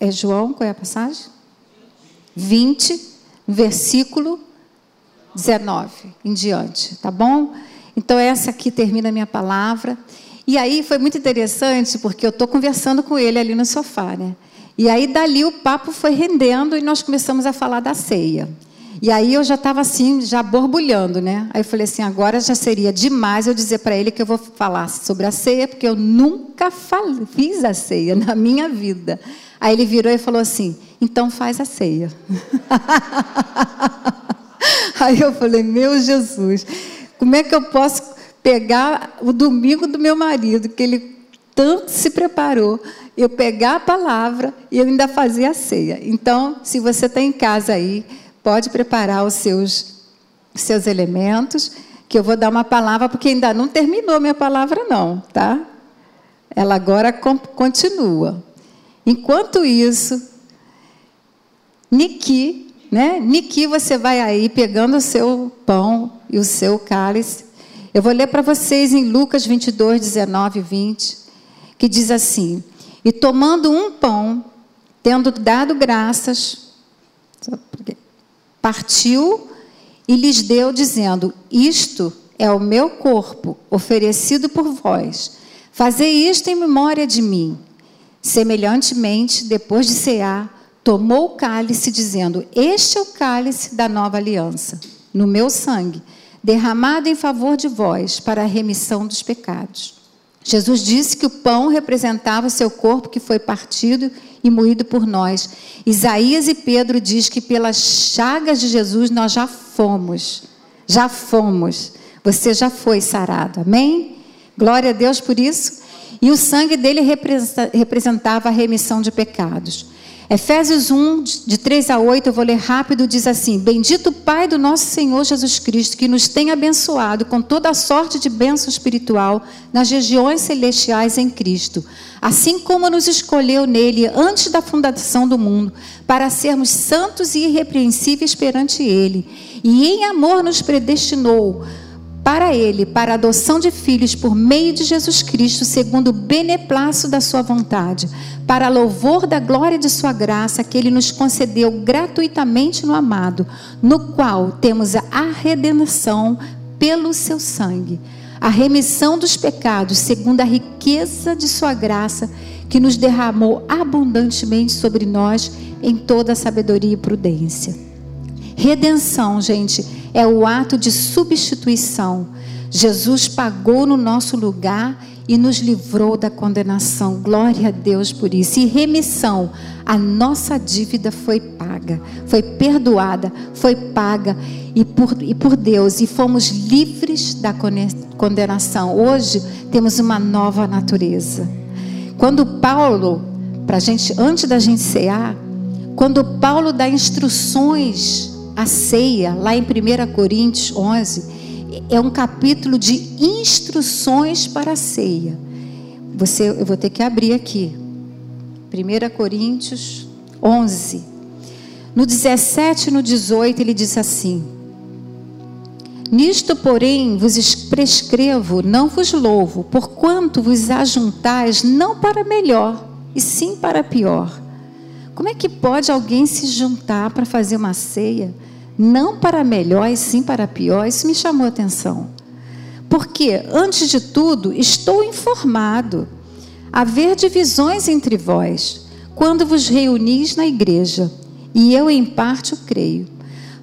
É 0.00 0.10
João, 0.10 0.52
qual 0.52 0.66
é 0.66 0.70
a 0.70 0.74
passagem? 0.74 1.26
20, 2.34 3.00
versículo 3.46 4.40
19 5.34 6.14
em 6.24 6.34
diante, 6.34 6.96
tá 6.96 7.10
bom? 7.10 7.54
Então, 7.96 8.18
essa 8.18 8.50
aqui 8.50 8.70
termina 8.70 9.10
a 9.10 9.12
minha 9.12 9.26
palavra. 9.26 9.96
E 10.46 10.58
aí 10.58 10.82
foi 10.82 10.98
muito 10.98 11.16
interessante, 11.16 11.98
porque 11.98 12.26
eu 12.26 12.30
estou 12.30 12.48
conversando 12.48 13.02
com 13.02 13.18
ele 13.18 13.38
ali 13.38 13.54
no 13.54 13.64
sofá, 13.64 14.16
né? 14.16 14.34
E 14.76 14.88
aí, 14.88 15.06
dali, 15.06 15.44
o 15.44 15.52
papo 15.52 15.92
foi 15.92 16.12
rendendo 16.12 16.76
e 16.76 16.80
nós 16.80 17.02
começamos 17.02 17.46
a 17.46 17.52
falar 17.52 17.80
da 17.80 17.94
ceia. 17.94 18.48
E 19.02 19.10
aí 19.10 19.34
eu 19.34 19.42
já 19.42 19.56
estava 19.56 19.80
assim, 19.80 20.20
já 20.20 20.44
borbulhando, 20.44 21.20
né? 21.20 21.48
Aí 21.52 21.62
eu 21.62 21.64
falei 21.64 21.82
assim, 21.82 22.02
agora 22.02 22.38
já 22.38 22.54
seria 22.54 22.92
demais 22.92 23.48
eu 23.48 23.52
dizer 23.52 23.78
para 23.78 23.96
ele 23.96 24.12
que 24.12 24.22
eu 24.22 24.26
vou 24.26 24.38
falar 24.38 24.88
sobre 24.88 25.26
a 25.26 25.32
ceia, 25.32 25.66
porque 25.66 25.88
eu 25.88 25.96
nunca 25.96 26.70
fiz 26.70 27.64
a 27.64 27.74
ceia 27.74 28.14
na 28.14 28.36
minha 28.36 28.68
vida. 28.68 29.18
Aí 29.60 29.74
ele 29.74 29.84
virou 29.84 30.12
e 30.12 30.18
falou 30.18 30.40
assim, 30.40 30.76
então 31.00 31.32
faz 31.32 31.60
a 31.60 31.64
ceia. 31.64 32.12
aí 35.00 35.20
eu 35.20 35.32
falei, 35.32 35.64
meu 35.64 35.98
Jesus, 35.98 36.64
como 37.18 37.34
é 37.34 37.42
que 37.42 37.56
eu 37.56 37.62
posso 37.62 38.04
pegar 38.40 39.18
o 39.20 39.32
domingo 39.32 39.88
do 39.88 39.98
meu 39.98 40.14
marido, 40.14 40.68
que 40.68 40.80
ele 40.80 41.16
tanto 41.56 41.90
se 41.90 42.10
preparou, 42.10 42.80
eu 43.16 43.28
pegar 43.28 43.76
a 43.76 43.80
palavra 43.80 44.54
e 44.70 44.78
eu 44.78 44.86
ainda 44.86 45.08
fazer 45.08 45.46
a 45.46 45.54
ceia. 45.54 45.98
Então, 46.02 46.60
se 46.62 46.78
você 46.78 47.06
está 47.06 47.20
em 47.20 47.32
casa 47.32 47.72
aí, 47.72 48.04
Pode 48.42 48.70
preparar 48.70 49.24
os 49.24 49.34
seus, 49.34 50.02
seus 50.54 50.86
elementos, 50.86 51.72
que 52.08 52.18
eu 52.18 52.24
vou 52.24 52.36
dar 52.36 52.50
uma 52.50 52.64
palavra, 52.64 53.08
porque 53.08 53.28
ainda 53.28 53.54
não 53.54 53.68
terminou 53.68 54.20
minha 54.20 54.34
palavra, 54.34 54.84
não, 54.88 55.22
tá? 55.32 55.60
Ela 56.54 56.74
agora 56.74 57.12
continua. 57.12 58.42
Enquanto 59.06 59.64
isso, 59.64 60.30
Niki, 61.90 62.74
né? 62.90 63.18
Niki, 63.20 63.66
você 63.66 63.96
vai 63.96 64.20
aí 64.20 64.48
pegando 64.48 64.96
o 64.96 65.00
seu 65.00 65.50
pão 65.64 66.12
e 66.28 66.38
o 66.38 66.44
seu 66.44 66.78
cálice. 66.78 67.44
Eu 67.94 68.02
vou 68.02 68.12
ler 68.12 68.26
para 68.26 68.42
vocês 68.42 68.92
em 68.92 69.04
Lucas 69.04 69.46
22, 69.46 70.00
19 70.00 70.58
e 70.58 70.62
20, 70.62 71.18
que 71.78 71.88
diz 71.88 72.10
assim: 72.10 72.62
E 73.04 73.12
tomando 73.12 73.70
um 73.70 73.92
pão, 73.92 74.44
tendo 75.02 75.30
dado 75.30 75.74
graças, 75.74 76.72
partiu 78.62 79.48
e 80.06 80.16
lhes 80.16 80.40
deu, 80.40 80.72
dizendo: 80.72 81.34
Isto 81.50 82.12
é 82.38 82.50
o 82.50 82.60
meu 82.60 82.88
corpo, 82.88 83.58
oferecido 83.68 84.48
por 84.48 84.72
vós. 84.72 85.32
Fazei 85.72 86.28
isto 86.30 86.48
em 86.48 86.54
memória 86.54 87.06
de 87.06 87.20
mim. 87.20 87.58
Semelhantemente, 88.20 89.44
depois 89.44 89.86
de 89.86 89.92
cear, 89.92 90.62
tomou 90.84 91.26
o 91.26 91.30
cálice, 91.30 91.90
dizendo: 91.90 92.46
Este 92.54 92.98
é 92.98 93.00
o 93.00 93.06
cálice 93.06 93.74
da 93.74 93.88
nova 93.88 94.16
aliança, 94.16 94.80
no 95.12 95.26
meu 95.26 95.50
sangue, 95.50 96.00
derramado 96.42 97.08
em 97.08 97.14
favor 97.16 97.56
de 97.56 97.68
vós, 97.68 98.20
para 98.20 98.42
a 98.42 98.46
remissão 98.46 99.06
dos 99.06 99.22
pecados. 99.22 100.01
Jesus 100.44 100.82
disse 100.82 101.16
que 101.16 101.26
o 101.26 101.30
pão 101.30 101.68
representava 101.68 102.46
o 102.46 102.50
seu 102.50 102.70
corpo 102.70 103.08
que 103.08 103.20
foi 103.20 103.38
partido 103.38 104.10
e 104.42 104.50
moído 104.50 104.84
por 104.84 105.06
nós. 105.06 105.50
Isaías 105.86 106.48
e 106.48 106.54
Pedro 106.54 107.00
diz 107.00 107.28
que 107.28 107.40
pelas 107.40 107.76
chagas 107.76 108.60
de 108.60 108.68
Jesus 108.68 109.10
nós 109.10 109.32
já 109.32 109.46
fomos. 109.46 110.44
Já 110.86 111.08
fomos. 111.08 111.92
Você 112.24 112.52
já 112.52 112.70
foi 112.70 113.00
sarado. 113.00 113.60
Amém? 113.60 114.16
Glória 114.58 114.90
a 114.90 114.92
Deus 114.92 115.20
por 115.20 115.38
isso. 115.38 115.82
E 116.20 116.30
o 116.30 116.36
sangue 116.36 116.76
dele 116.76 117.00
representava 117.72 118.48
a 118.48 118.52
remissão 118.52 119.00
de 119.00 119.10
pecados. 119.10 119.86
Efésios 120.32 120.90
1, 120.90 121.24
de 121.46 121.58
3 121.58 121.90
a 121.90 121.98
8, 121.98 122.28
eu 122.28 122.32
vou 122.32 122.42
ler 122.42 122.56
rápido, 122.56 123.06
diz 123.06 123.26
assim: 123.26 123.58
Bendito 123.58 124.10
Pai 124.10 124.48
do 124.48 124.56
nosso 124.56 124.86
Senhor 124.86 125.22
Jesus 125.24 125.58
Cristo, 125.58 125.94
que 125.94 126.08
nos 126.08 126.26
tem 126.26 126.50
abençoado 126.50 127.26
com 127.26 127.42
toda 127.42 127.68
a 127.68 127.74
sorte 127.74 128.18
de 128.18 128.30
bênção 128.30 128.70
espiritual 128.70 129.42
nas 129.70 129.90
regiões 129.90 130.40
celestiais 130.40 131.18
em 131.18 131.28
Cristo, 131.28 131.84
assim 132.18 132.58
como 132.60 132.88
nos 132.88 133.06
escolheu 133.08 133.66
nele 133.66 134.06
antes 134.06 134.50
da 134.50 134.62
fundação 134.62 135.28
do 135.28 135.36
mundo, 135.36 135.70
para 136.06 136.30
sermos 136.30 136.70
santos 136.70 137.34
e 137.34 137.40
irrepreensíveis 137.40 138.34
perante 138.34 138.82
Ele, 138.82 139.28
e 139.62 139.84
em 139.84 140.06
amor 140.06 140.42
nos 140.42 140.62
predestinou 140.62 141.62
para 142.24 142.54
ele, 142.54 142.86
para 142.86 143.12
a 143.12 143.14
adoção 143.14 143.58
de 143.58 143.70
filhos 143.70 144.14
por 144.14 144.34
meio 144.34 144.72
de 144.72 144.84
Jesus 144.84 145.22
Cristo, 145.22 145.64
segundo 145.64 146.08
o 146.08 146.12
beneplácito 146.12 147.08
da 147.08 147.20
sua 147.20 147.42
vontade, 147.42 148.08
para 148.46 148.68
louvor 148.68 149.26
da 149.26 149.40
glória 149.40 149.78
de 149.78 149.90
sua 149.90 150.12
graça 150.12 150.62
que 150.62 150.78
ele 150.78 150.90
nos 150.90 151.10
concedeu 151.10 151.70
gratuitamente 151.70 152.86
no 152.86 152.94
amado, 152.94 153.46
no 153.82 154.12
qual 154.12 154.52
temos 154.60 154.94
a 154.94 155.32
redenção 155.32 156.38
pelo 156.78 157.12
seu 157.12 157.40
sangue, 157.40 158.00
a 158.40 158.48
remissão 158.48 159.18
dos 159.18 159.36
pecados, 159.36 159.98
segundo 159.98 160.40
a 160.40 160.44
riqueza 160.44 161.34
de 161.34 161.48
sua 161.48 161.74
graça, 161.74 162.30
que 162.68 162.78
nos 162.80 162.96
derramou 162.96 163.64
abundantemente 163.68 164.72
sobre 164.72 165.04
nós 165.04 165.52
em 165.82 165.96
toda 165.96 166.34
sabedoria 166.34 166.94
e 166.94 166.96
prudência. 166.96 167.91
Redenção, 168.56 169.40
gente, 169.40 169.84
é 170.14 170.26
o 170.26 170.46
ato 170.46 170.76
de 170.76 170.90
substituição. 170.90 172.28
Jesus 172.70 173.28
pagou 173.28 173.86
no 173.86 173.96
nosso 173.96 174.36
lugar 174.36 174.98
e 175.28 175.38
nos 175.38 175.58
livrou 175.58 176.16
da 176.16 176.30
condenação. 176.30 177.20
Glória 177.22 177.68
a 177.68 177.70
Deus 177.70 178.12
por 178.12 178.32
isso. 178.34 178.58
E 178.58 178.66
remissão, 178.66 179.50
a 179.84 179.96
nossa 179.96 180.58
dívida 180.58 181.12
foi 181.12 181.40
paga, 181.40 182.00
foi 182.26 182.42
perdoada, 182.42 183.32
foi 183.54 183.74
paga 183.74 184.36
e 184.74 184.84
por, 184.84 185.16
e 185.22 185.34
por 185.34 185.56
Deus 185.56 186.00
e 186.00 186.06
fomos 186.06 186.48
livres 186.48 187.34
da 187.34 187.54
condenação. 188.16 188.98
Hoje 188.98 189.42
temos 189.70 189.98
uma 189.98 190.18
nova 190.18 190.66
natureza. 190.66 191.48
Quando 192.16 192.44
Paulo, 192.44 193.22
para 193.66 193.78
gente, 193.78 194.14
antes 194.18 194.48
da 194.48 194.58
gente 194.58 194.80
cear, 194.80 195.36
quando 195.94 196.24
Paulo 196.24 196.72
dá 196.72 196.88
instruções 196.88 198.31
à 198.56 198.66
ceia, 198.66 199.34
lá 199.34 199.56
em 199.56 199.62
1 199.62 200.12
Coríntios 200.12 200.76
11, 200.76 201.24
é 201.88 202.00
um 202.00 202.10
capítulo 202.10 202.78
de 202.78 202.94
instruções 203.20 204.46
para 204.46 204.72
a 204.72 204.76
ceia. 204.76 205.38
Você, 206.14 206.50
eu 206.50 206.64
vou 206.64 206.76
ter 206.76 206.90
que 206.90 207.02
abrir 207.02 207.32
aqui. 207.32 207.74
1 208.72 209.16
Coríntios 209.16 210.06
11. 210.42 211.02
No 211.94 212.06
17 212.06 212.88
e 212.88 212.90
no 212.90 213.02
18 213.02 213.60
ele 213.60 213.74
diz 213.74 213.96
assim: 213.96 214.42
Nisto, 216.10 216.54
porém, 216.54 217.16
vos 217.16 217.54
prescrevo, 217.54 218.62
não 218.62 218.88
vos 218.88 219.12
louvo, 219.12 219.64
porquanto 219.64 220.42
vos 220.42 220.68
ajuntais 220.68 221.62
não 221.62 221.98
para 221.98 222.24
melhor, 222.24 222.86
e 223.14 223.20
sim 223.20 223.56
para 223.56 223.82
pior. 223.82 224.41
Como 225.14 225.28
é 225.28 225.34
que 225.34 225.48
pode 225.48 225.90
alguém 225.90 226.26
se 226.26 226.46
juntar 226.46 227.10
para 227.10 227.24
fazer 227.24 227.56
uma 227.56 227.74
ceia? 227.74 228.34
não 228.78 229.18
para 229.18 229.44
melhor 229.44 229.88
e 229.88 229.96
sim 229.96 230.22
para 230.22 230.48
pior, 230.48 230.86
isso 230.86 231.06
me 231.06 231.14
chamou 231.14 231.44
a 231.44 231.48
atenção. 231.48 232.10
Porque, 232.88 233.42
antes 233.50 233.88
de 233.88 234.00
tudo, 234.00 234.52
estou 234.52 235.02
informado. 235.02 236.08
Haver 236.72 237.16
divisões 237.16 237.88
entre 237.88 238.16
vós, 238.16 238.86
quando 239.14 239.46
vos 239.46 239.68
reunis 239.68 240.36
na 240.36 240.46
igreja, 240.46 241.10
e 241.54 241.74
eu 241.74 241.90
em 241.90 242.04
parte 242.04 242.54
o 242.54 242.56
creio. 242.58 243.06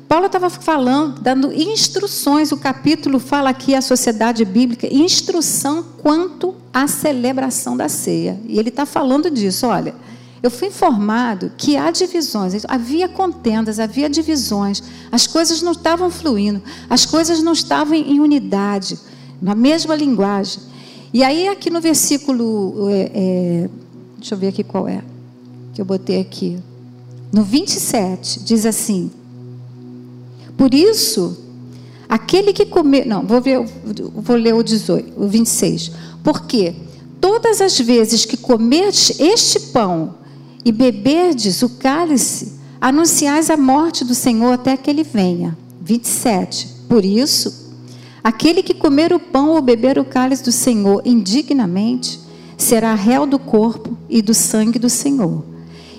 Paulo 0.08 0.26
estava 0.26 0.50
falando, 0.50 1.20
dando 1.22 1.54
instruções, 1.54 2.52
o 2.52 2.58
capítulo 2.58 3.20
fala 3.20 3.50
aqui 3.52 3.76
a 3.76 3.82
sociedade 3.82 4.44
bíblica, 4.44 4.92
instrução 4.92 5.86
quanto 6.00 6.56
à 6.74 6.88
celebração 6.88 7.78
da 7.78 7.88
ceia. 7.88 8.40
E 8.48 8.58
ele 8.58 8.70
está 8.70 8.86
falando 8.86 9.30
disso, 9.30 9.68
olha. 9.68 9.94
Eu 10.42 10.50
fui 10.50 10.70
informado 10.70 11.52
que 11.58 11.76
há 11.76 11.92
divisões, 11.92 12.64
havia 12.68 13.10
contendas, 13.10 13.80
havia 13.80 14.10
divisões, 14.10 14.82
as 15.12 15.28
coisas 15.28 15.62
não 15.62 15.74
estavam 15.74 16.10
fluindo, 16.10 16.62
as 16.90 17.06
coisas 17.06 17.44
não 17.44 17.52
estavam 17.52 17.94
em 17.94 18.20
unidade, 18.20 18.98
na 19.42 19.54
mesma 19.54 19.96
linguagem. 19.96 20.62
E 21.14 21.24
aí, 21.24 21.48
aqui 21.48 21.70
no 21.70 21.82
versículo, 21.82 22.90
é, 22.90 23.12
é, 23.14 23.70
deixa 24.18 24.36
eu 24.36 24.38
ver 24.38 24.48
aqui 24.48 24.64
qual 24.64 24.88
é, 24.88 25.04
que 25.74 25.82
eu 25.82 25.86
botei 25.86 26.22
aqui, 26.22 26.58
no 27.32 27.44
27, 27.44 28.42
diz 28.42 28.66
assim: 28.66 29.12
Por 30.58 30.74
isso, 30.74 31.38
aquele 32.08 32.54
que 32.54 32.66
comer. 32.66 33.06
Não, 33.06 33.24
vou, 33.26 33.42
ver, 33.42 33.60
vou 34.16 34.36
ler 34.36 34.54
o 34.54 34.64
18, 34.64 35.22
o 35.22 35.28
26. 35.28 35.92
Porque 36.24 36.76
todas 37.22 37.62
as 37.62 37.78
vezes 37.80 38.26
que 38.26 38.38
comerdes 38.38 39.20
este 39.20 39.60
pão 39.72 40.16
e 40.70 40.72
beberdes 40.72 41.64
o 41.64 41.70
cálice, 41.70 42.54
anunciais 42.80 43.50
a 43.50 43.58
morte 43.58 44.06
do 44.06 44.14
Senhor 44.14 44.54
até 44.54 44.78
que 44.78 44.88
ele 44.88 45.04
venha. 45.04 45.58
27. 45.82 46.68
Por 46.88 47.04
isso, 47.04 47.74
aquele 48.24 48.62
que 48.62 48.76
comer 48.76 49.12
o 49.12 49.20
pão 49.20 49.50
ou 49.50 49.64
beber 49.64 49.98
o 49.98 50.06
cálice 50.06 50.44
do 50.44 50.52
Senhor 50.52 51.02
indignamente, 51.04 52.20
será 52.56 52.94
réu 52.94 53.26
do 53.26 53.40
corpo 53.40 53.98
e 54.08 54.22
do 54.22 54.32
sangue 54.36 54.78
do 54.78 54.92
Senhor. 54.92 55.44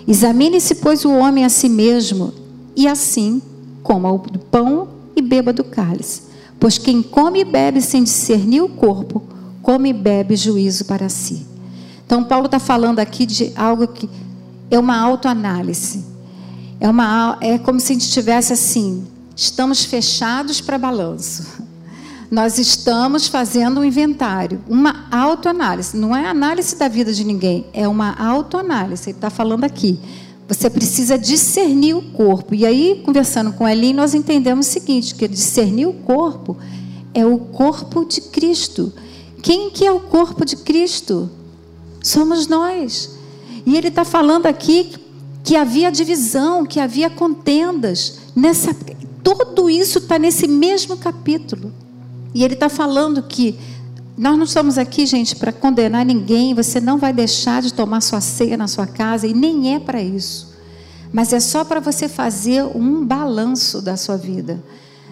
Examine-se, 0.07 0.77
pois, 0.77 1.05
o 1.05 1.11
homem 1.11 1.45
a 1.45 1.49
si 1.49 1.69
mesmo, 1.69 2.33
e 2.77 2.87
assim 2.87 3.43
coma 3.83 4.13
o 4.13 4.21
pão 4.21 4.87
e 5.17 5.21
beba 5.21 5.53
do 5.53 5.65
cálice. 5.65 6.23
Pois 6.61 6.79
quem 6.79 7.03
come 7.03 7.41
e 7.41 7.45
bebe 7.45 7.83
sem 7.83 8.05
discernir 8.05 8.63
o 8.63 8.69
corpo, 8.69 9.21
come 9.63 9.91
e 9.91 9.93
bebe 9.93 10.37
juízo 10.37 10.85
para 10.85 11.09
si. 11.09 11.45
Então, 12.07 12.23
Paulo 12.23 12.47
está 12.47 12.61
falando 12.61 13.01
aqui 13.01 13.27
de 13.27 13.53
algo 13.57 13.89
que 13.89 14.09
é 14.71 14.79
uma 14.79 14.97
autoanálise. 14.99 16.05
É, 16.81 16.89
uma, 16.89 17.37
é 17.41 17.59
como 17.59 17.81
se 17.81 17.93
a 17.93 17.95
gente 17.95 18.07
estivesse 18.07 18.53
assim: 18.53 19.07
estamos 19.37 19.85
fechados 19.85 20.61
para 20.61 20.79
balanço. 20.79 21.69
Nós 22.31 22.59
estamos 22.59 23.27
fazendo 23.27 23.81
um 23.81 23.85
inventário, 23.85 24.61
uma 24.69 25.07
autoanálise. 25.11 25.97
Não 25.97 26.15
é 26.15 26.29
análise 26.29 26.77
da 26.77 26.87
vida 26.87 27.13
de 27.13 27.25
ninguém, 27.25 27.67
é 27.73 27.89
uma 27.89 28.15
autoanálise. 28.15 29.11
Ele 29.11 29.17
está 29.17 29.29
falando 29.29 29.65
aqui. 29.65 29.99
Você 30.47 30.71
precisa 30.71 31.19
discernir 31.19 31.95
o 31.95 32.03
corpo. 32.03 32.55
E 32.55 32.65
aí, 32.65 33.03
conversando 33.05 33.53
com 33.53 33.69
Eli, 33.69 33.93
nós 33.93 34.15
entendemos 34.15 34.69
o 34.69 34.71
seguinte: 34.71 35.15
que 35.15 35.27
discernir 35.27 35.87
o 35.87 35.93
corpo 35.93 36.57
é 37.13 37.27
o 37.27 37.37
corpo 37.37 38.05
de 38.05 38.21
Cristo. 38.21 38.93
Quem 39.43 39.71
que 39.71 39.85
é 39.85 39.93
o 39.93 40.01
corpo 40.01 40.45
de 40.45 40.57
Cristo? 40.57 41.31
Somos 42.03 42.47
nós. 42.47 43.20
E 43.67 43.77
ele 43.77 43.89
está 43.89 44.05
falando 44.05 44.47
aqui 44.47 44.93
que 45.43 45.57
havia 45.57 45.91
divisão, 45.91 46.67
que 46.67 46.81
havia 46.81 47.11
contendas. 47.11 48.21
Nessa, 48.35 48.75
tudo 49.23 49.69
isso 49.69 49.99
está 49.99 50.19
nesse 50.19 50.47
mesmo 50.47 50.97
capítulo. 50.97 51.73
E 52.35 52.45
ele 52.45 52.55
está 52.55 52.69
falando 52.69 53.23
que 53.23 53.59
nós 54.17 54.37
não 54.37 54.45
estamos 54.45 54.77
aqui, 54.77 55.07
gente, 55.07 55.35
para 55.37 55.53
condenar 55.53 56.05
ninguém. 56.05 56.55
Você 56.55 56.81
não 56.81 56.99
vai 56.99 57.13
deixar 57.13 57.63
de 57.63 57.73
tomar 57.73 58.01
sua 58.01 58.21
ceia 58.21 58.57
na 58.57 58.69
sua 58.69 58.87
casa, 58.87 59.27
e 59.27 59.35
nem 59.35 59.75
é 59.75 59.81
para 59.81 60.03
isso. 60.03 60.51
Mas 61.13 61.33
é 61.33 61.41
só 61.41 61.65
para 61.65 61.81
você 61.81 62.09
fazer 62.09 62.65
um 62.75 63.05
balanço 63.05 63.83
da 63.83 63.97
sua 63.97 64.17
vida. 64.17 64.63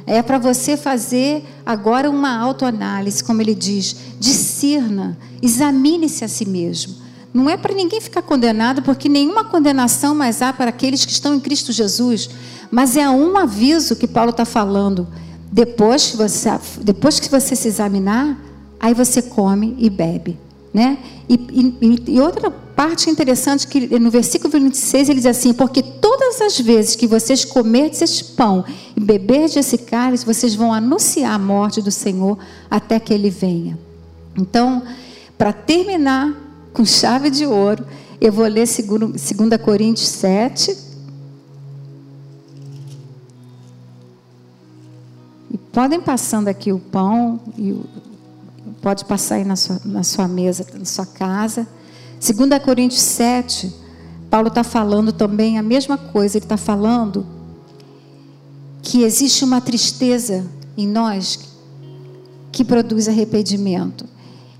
É 0.06 0.22
para 0.22 0.38
você 0.38 0.76
fazer 0.76 1.44
agora 1.66 2.08
uma 2.08 2.38
autoanálise, 2.38 3.22
como 3.22 3.42
ele 3.42 3.54
diz. 3.54 3.96
Discirna, 4.18 5.18
examine-se 5.42 6.24
a 6.24 6.28
si 6.28 6.46
mesmo. 6.46 7.07
Não 7.32 7.48
é 7.48 7.56
para 7.56 7.74
ninguém 7.74 8.00
ficar 8.00 8.22
condenado, 8.22 8.82
porque 8.82 9.08
nenhuma 9.08 9.44
condenação 9.44 10.14
mais 10.14 10.40
há 10.40 10.52
para 10.52 10.70
aqueles 10.70 11.04
que 11.04 11.12
estão 11.12 11.34
em 11.34 11.40
Cristo 11.40 11.72
Jesus. 11.72 12.30
Mas 12.70 12.96
é 12.96 13.08
um 13.08 13.36
aviso 13.36 13.96
que 13.96 14.06
Paulo 14.06 14.30
está 14.30 14.44
falando. 14.44 15.06
Depois 15.50 16.10
que, 16.10 16.16
você, 16.16 16.50
depois 16.80 17.20
que 17.20 17.28
você 17.28 17.54
se 17.54 17.68
examinar, 17.68 18.38
aí 18.80 18.94
você 18.94 19.22
come 19.22 19.74
e 19.78 19.88
bebe. 19.88 20.38
Né? 20.72 20.98
E, 21.28 21.34
e, 21.80 22.14
e 22.14 22.20
outra 22.20 22.50
parte 22.50 23.10
interessante 23.10 23.66
que 23.66 23.98
no 23.98 24.10
versículo 24.10 24.52
26 24.52 25.08
ele 25.08 25.18
diz 25.18 25.26
assim: 25.26 25.52
Porque 25.52 25.82
todas 25.82 26.40
as 26.40 26.60
vezes 26.60 26.94
que 26.94 27.06
vocês 27.06 27.44
comerdes 27.44 28.02
este 28.02 28.24
pão 28.24 28.64
e 28.96 29.00
beberdes 29.00 29.56
esse 29.56 29.78
cálice, 29.78 30.24
vocês 30.24 30.54
vão 30.54 30.72
anunciar 30.72 31.32
a 31.32 31.38
morte 31.38 31.82
do 31.82 31.90
Senhor 31.90 32.38
até 32.70 33.00
que 33.00 33.12
ele 33.12 33.30
venha. 33.30 33.78
Então, 34.36 34.82
para 35.36 35.52
terminar, 35.52 36.47
com 36.72 36.84
chave 36.84 37.30
de 37.30 37.46
ouro. 37.46 37.86
Eu 38.20 38.32
vou 38.32 38.46
ler 38.46 38.66
2 38.66 39.18
Coríntios 39.64 40.08
7. 40.08 40.76
E 45.50 45.58
podem 45.72 46.00
passando 46.00 46.48
aqui 46.48 46.72
o 46.72 46.78
pão, 46.78 47.40
e 47.56 47.80
pode 48.82 49.04
passar 49.04 49.36
aí 49.36 49.44
na 49.44 49.56
sua, 49.56 49.80
na 49.84 50.02
sua 50.02 50.28
mesa, 50.28 50.66
na 50.74 50.84
sua 50.84 51.06
casa. 51.06 51.66
2 52.20 52.62
Coríntios 52.64 53.02
7, 53.02 53.72
Paulo 54.28 54.48
está 54.48 54.64
falando 54.64 55.12
também 55.12 55.58
a 55.58 55.62
mesma 55.62 55.96
coisa, 55.96 56.36
ele 56.36 56.44
está 56.44 56.56
falando 56.56 57.24
que 58.82 59.02
existe 59.02 59.44
uma 59.44 59.60
tristeza 59.60 60.44
em 60.76 60.86
nós 60.86 61.38
que 62.50 62.64
produz 62.64 63.06
arrependimento. 63.06 64.04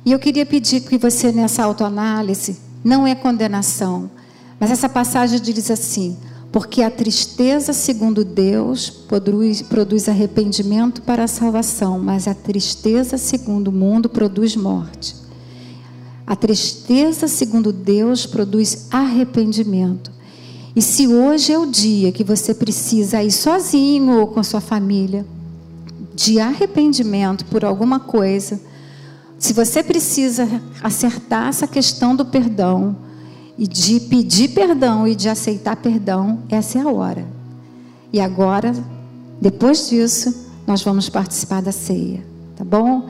E 0.04 0.12
eu 0.12 0.18
queria 0.18 0.46
pedir 0.46 0.80
que 0.80 0.96
você, 0.96 1.32
nessa 1.32 1.64
autoanálise, 1.64 2.56
não 2.84 3.06
é 3.06 3.14
condenação, 3.14 4.10
mas 4.58 4.70
essa 4.70 4.88
passagem 4.88 5.40
diz 5.40 5.70
assim: 5.70 6.16
porque 6.50 6.82
a 6.82 6.90
tristeza, 6.90 7.72
segundo 7.72 8.24
Deus, 8.24 8.88
produz, 8.88 9.60
produz 9.60 10.08
arrependimento 10.08 11.02
para 11.02 11.24
a 11.24 11.28
salvação, 11.28 11.98
mas 11.98 12.26
a 12.26 12.34
tristeza, 12.34 13.18
segundo 13.18 13.68
o 13.68 13.72
mundo, 13.72 14.08
produz 14.08 14.56
morte. 14.56 15.14
A 16.26 16.34
tristeza, 16.34 17.28
segundo 17.28 17.72
Deus, 17.72 18.24
produz 18.26 18.86
arrependimento. 18.90 20.10
E 20.74 20.80
se 20.80 21.08
hoje 21.08 21.52
é 21.52 21.58
o 21.58 21.66
dia 21.66 22.12
que 22.12 22.22
você 22.22 22.54
precisa 22.54 23.22
ir 23.22 23.30
sozinho 23.30 24.18
ou 24.18 24.26
com 24.28 24.42
sua 24.42 24.60
família, 24.60 25.26
de 26.14 26.40
arrependimento 26.40 27.44
por 27.46 27.64
alguma 27.64 28.00
coisa, 28.00 28.60
se 29.38 29.52
você 29.52 29.82
precisa 29.82 30.48
acertar 30.82 31.48
essa 31.48 31.66
questão 31.66 32.16
do 32.16 32.26
perdão 32.26 32.96
e 33.56 33.66
de 33.66 34.00
pedir 34.00 34.48
perdão 34.48 35.06
e 35.06 35.14
de 35.14 35.28
aceitar 35.28 35.76
perdão, 35.76 36.40
essa 36.48 36.78
é 36.78 36.82
a 36.82 36.88
hora. 36.88 37.24
E 38.12 38.20
agora, 38.20 38.72
depois 39.40 39.88
disso, 39.88 40.48
nós 40.66 40.82
vamos 40.82 41.08
participar 41.08 41.62
da 41.62 41.72
ceia, 41.72 42.24
tá 42.56 42.64
bom? 42.64 43.08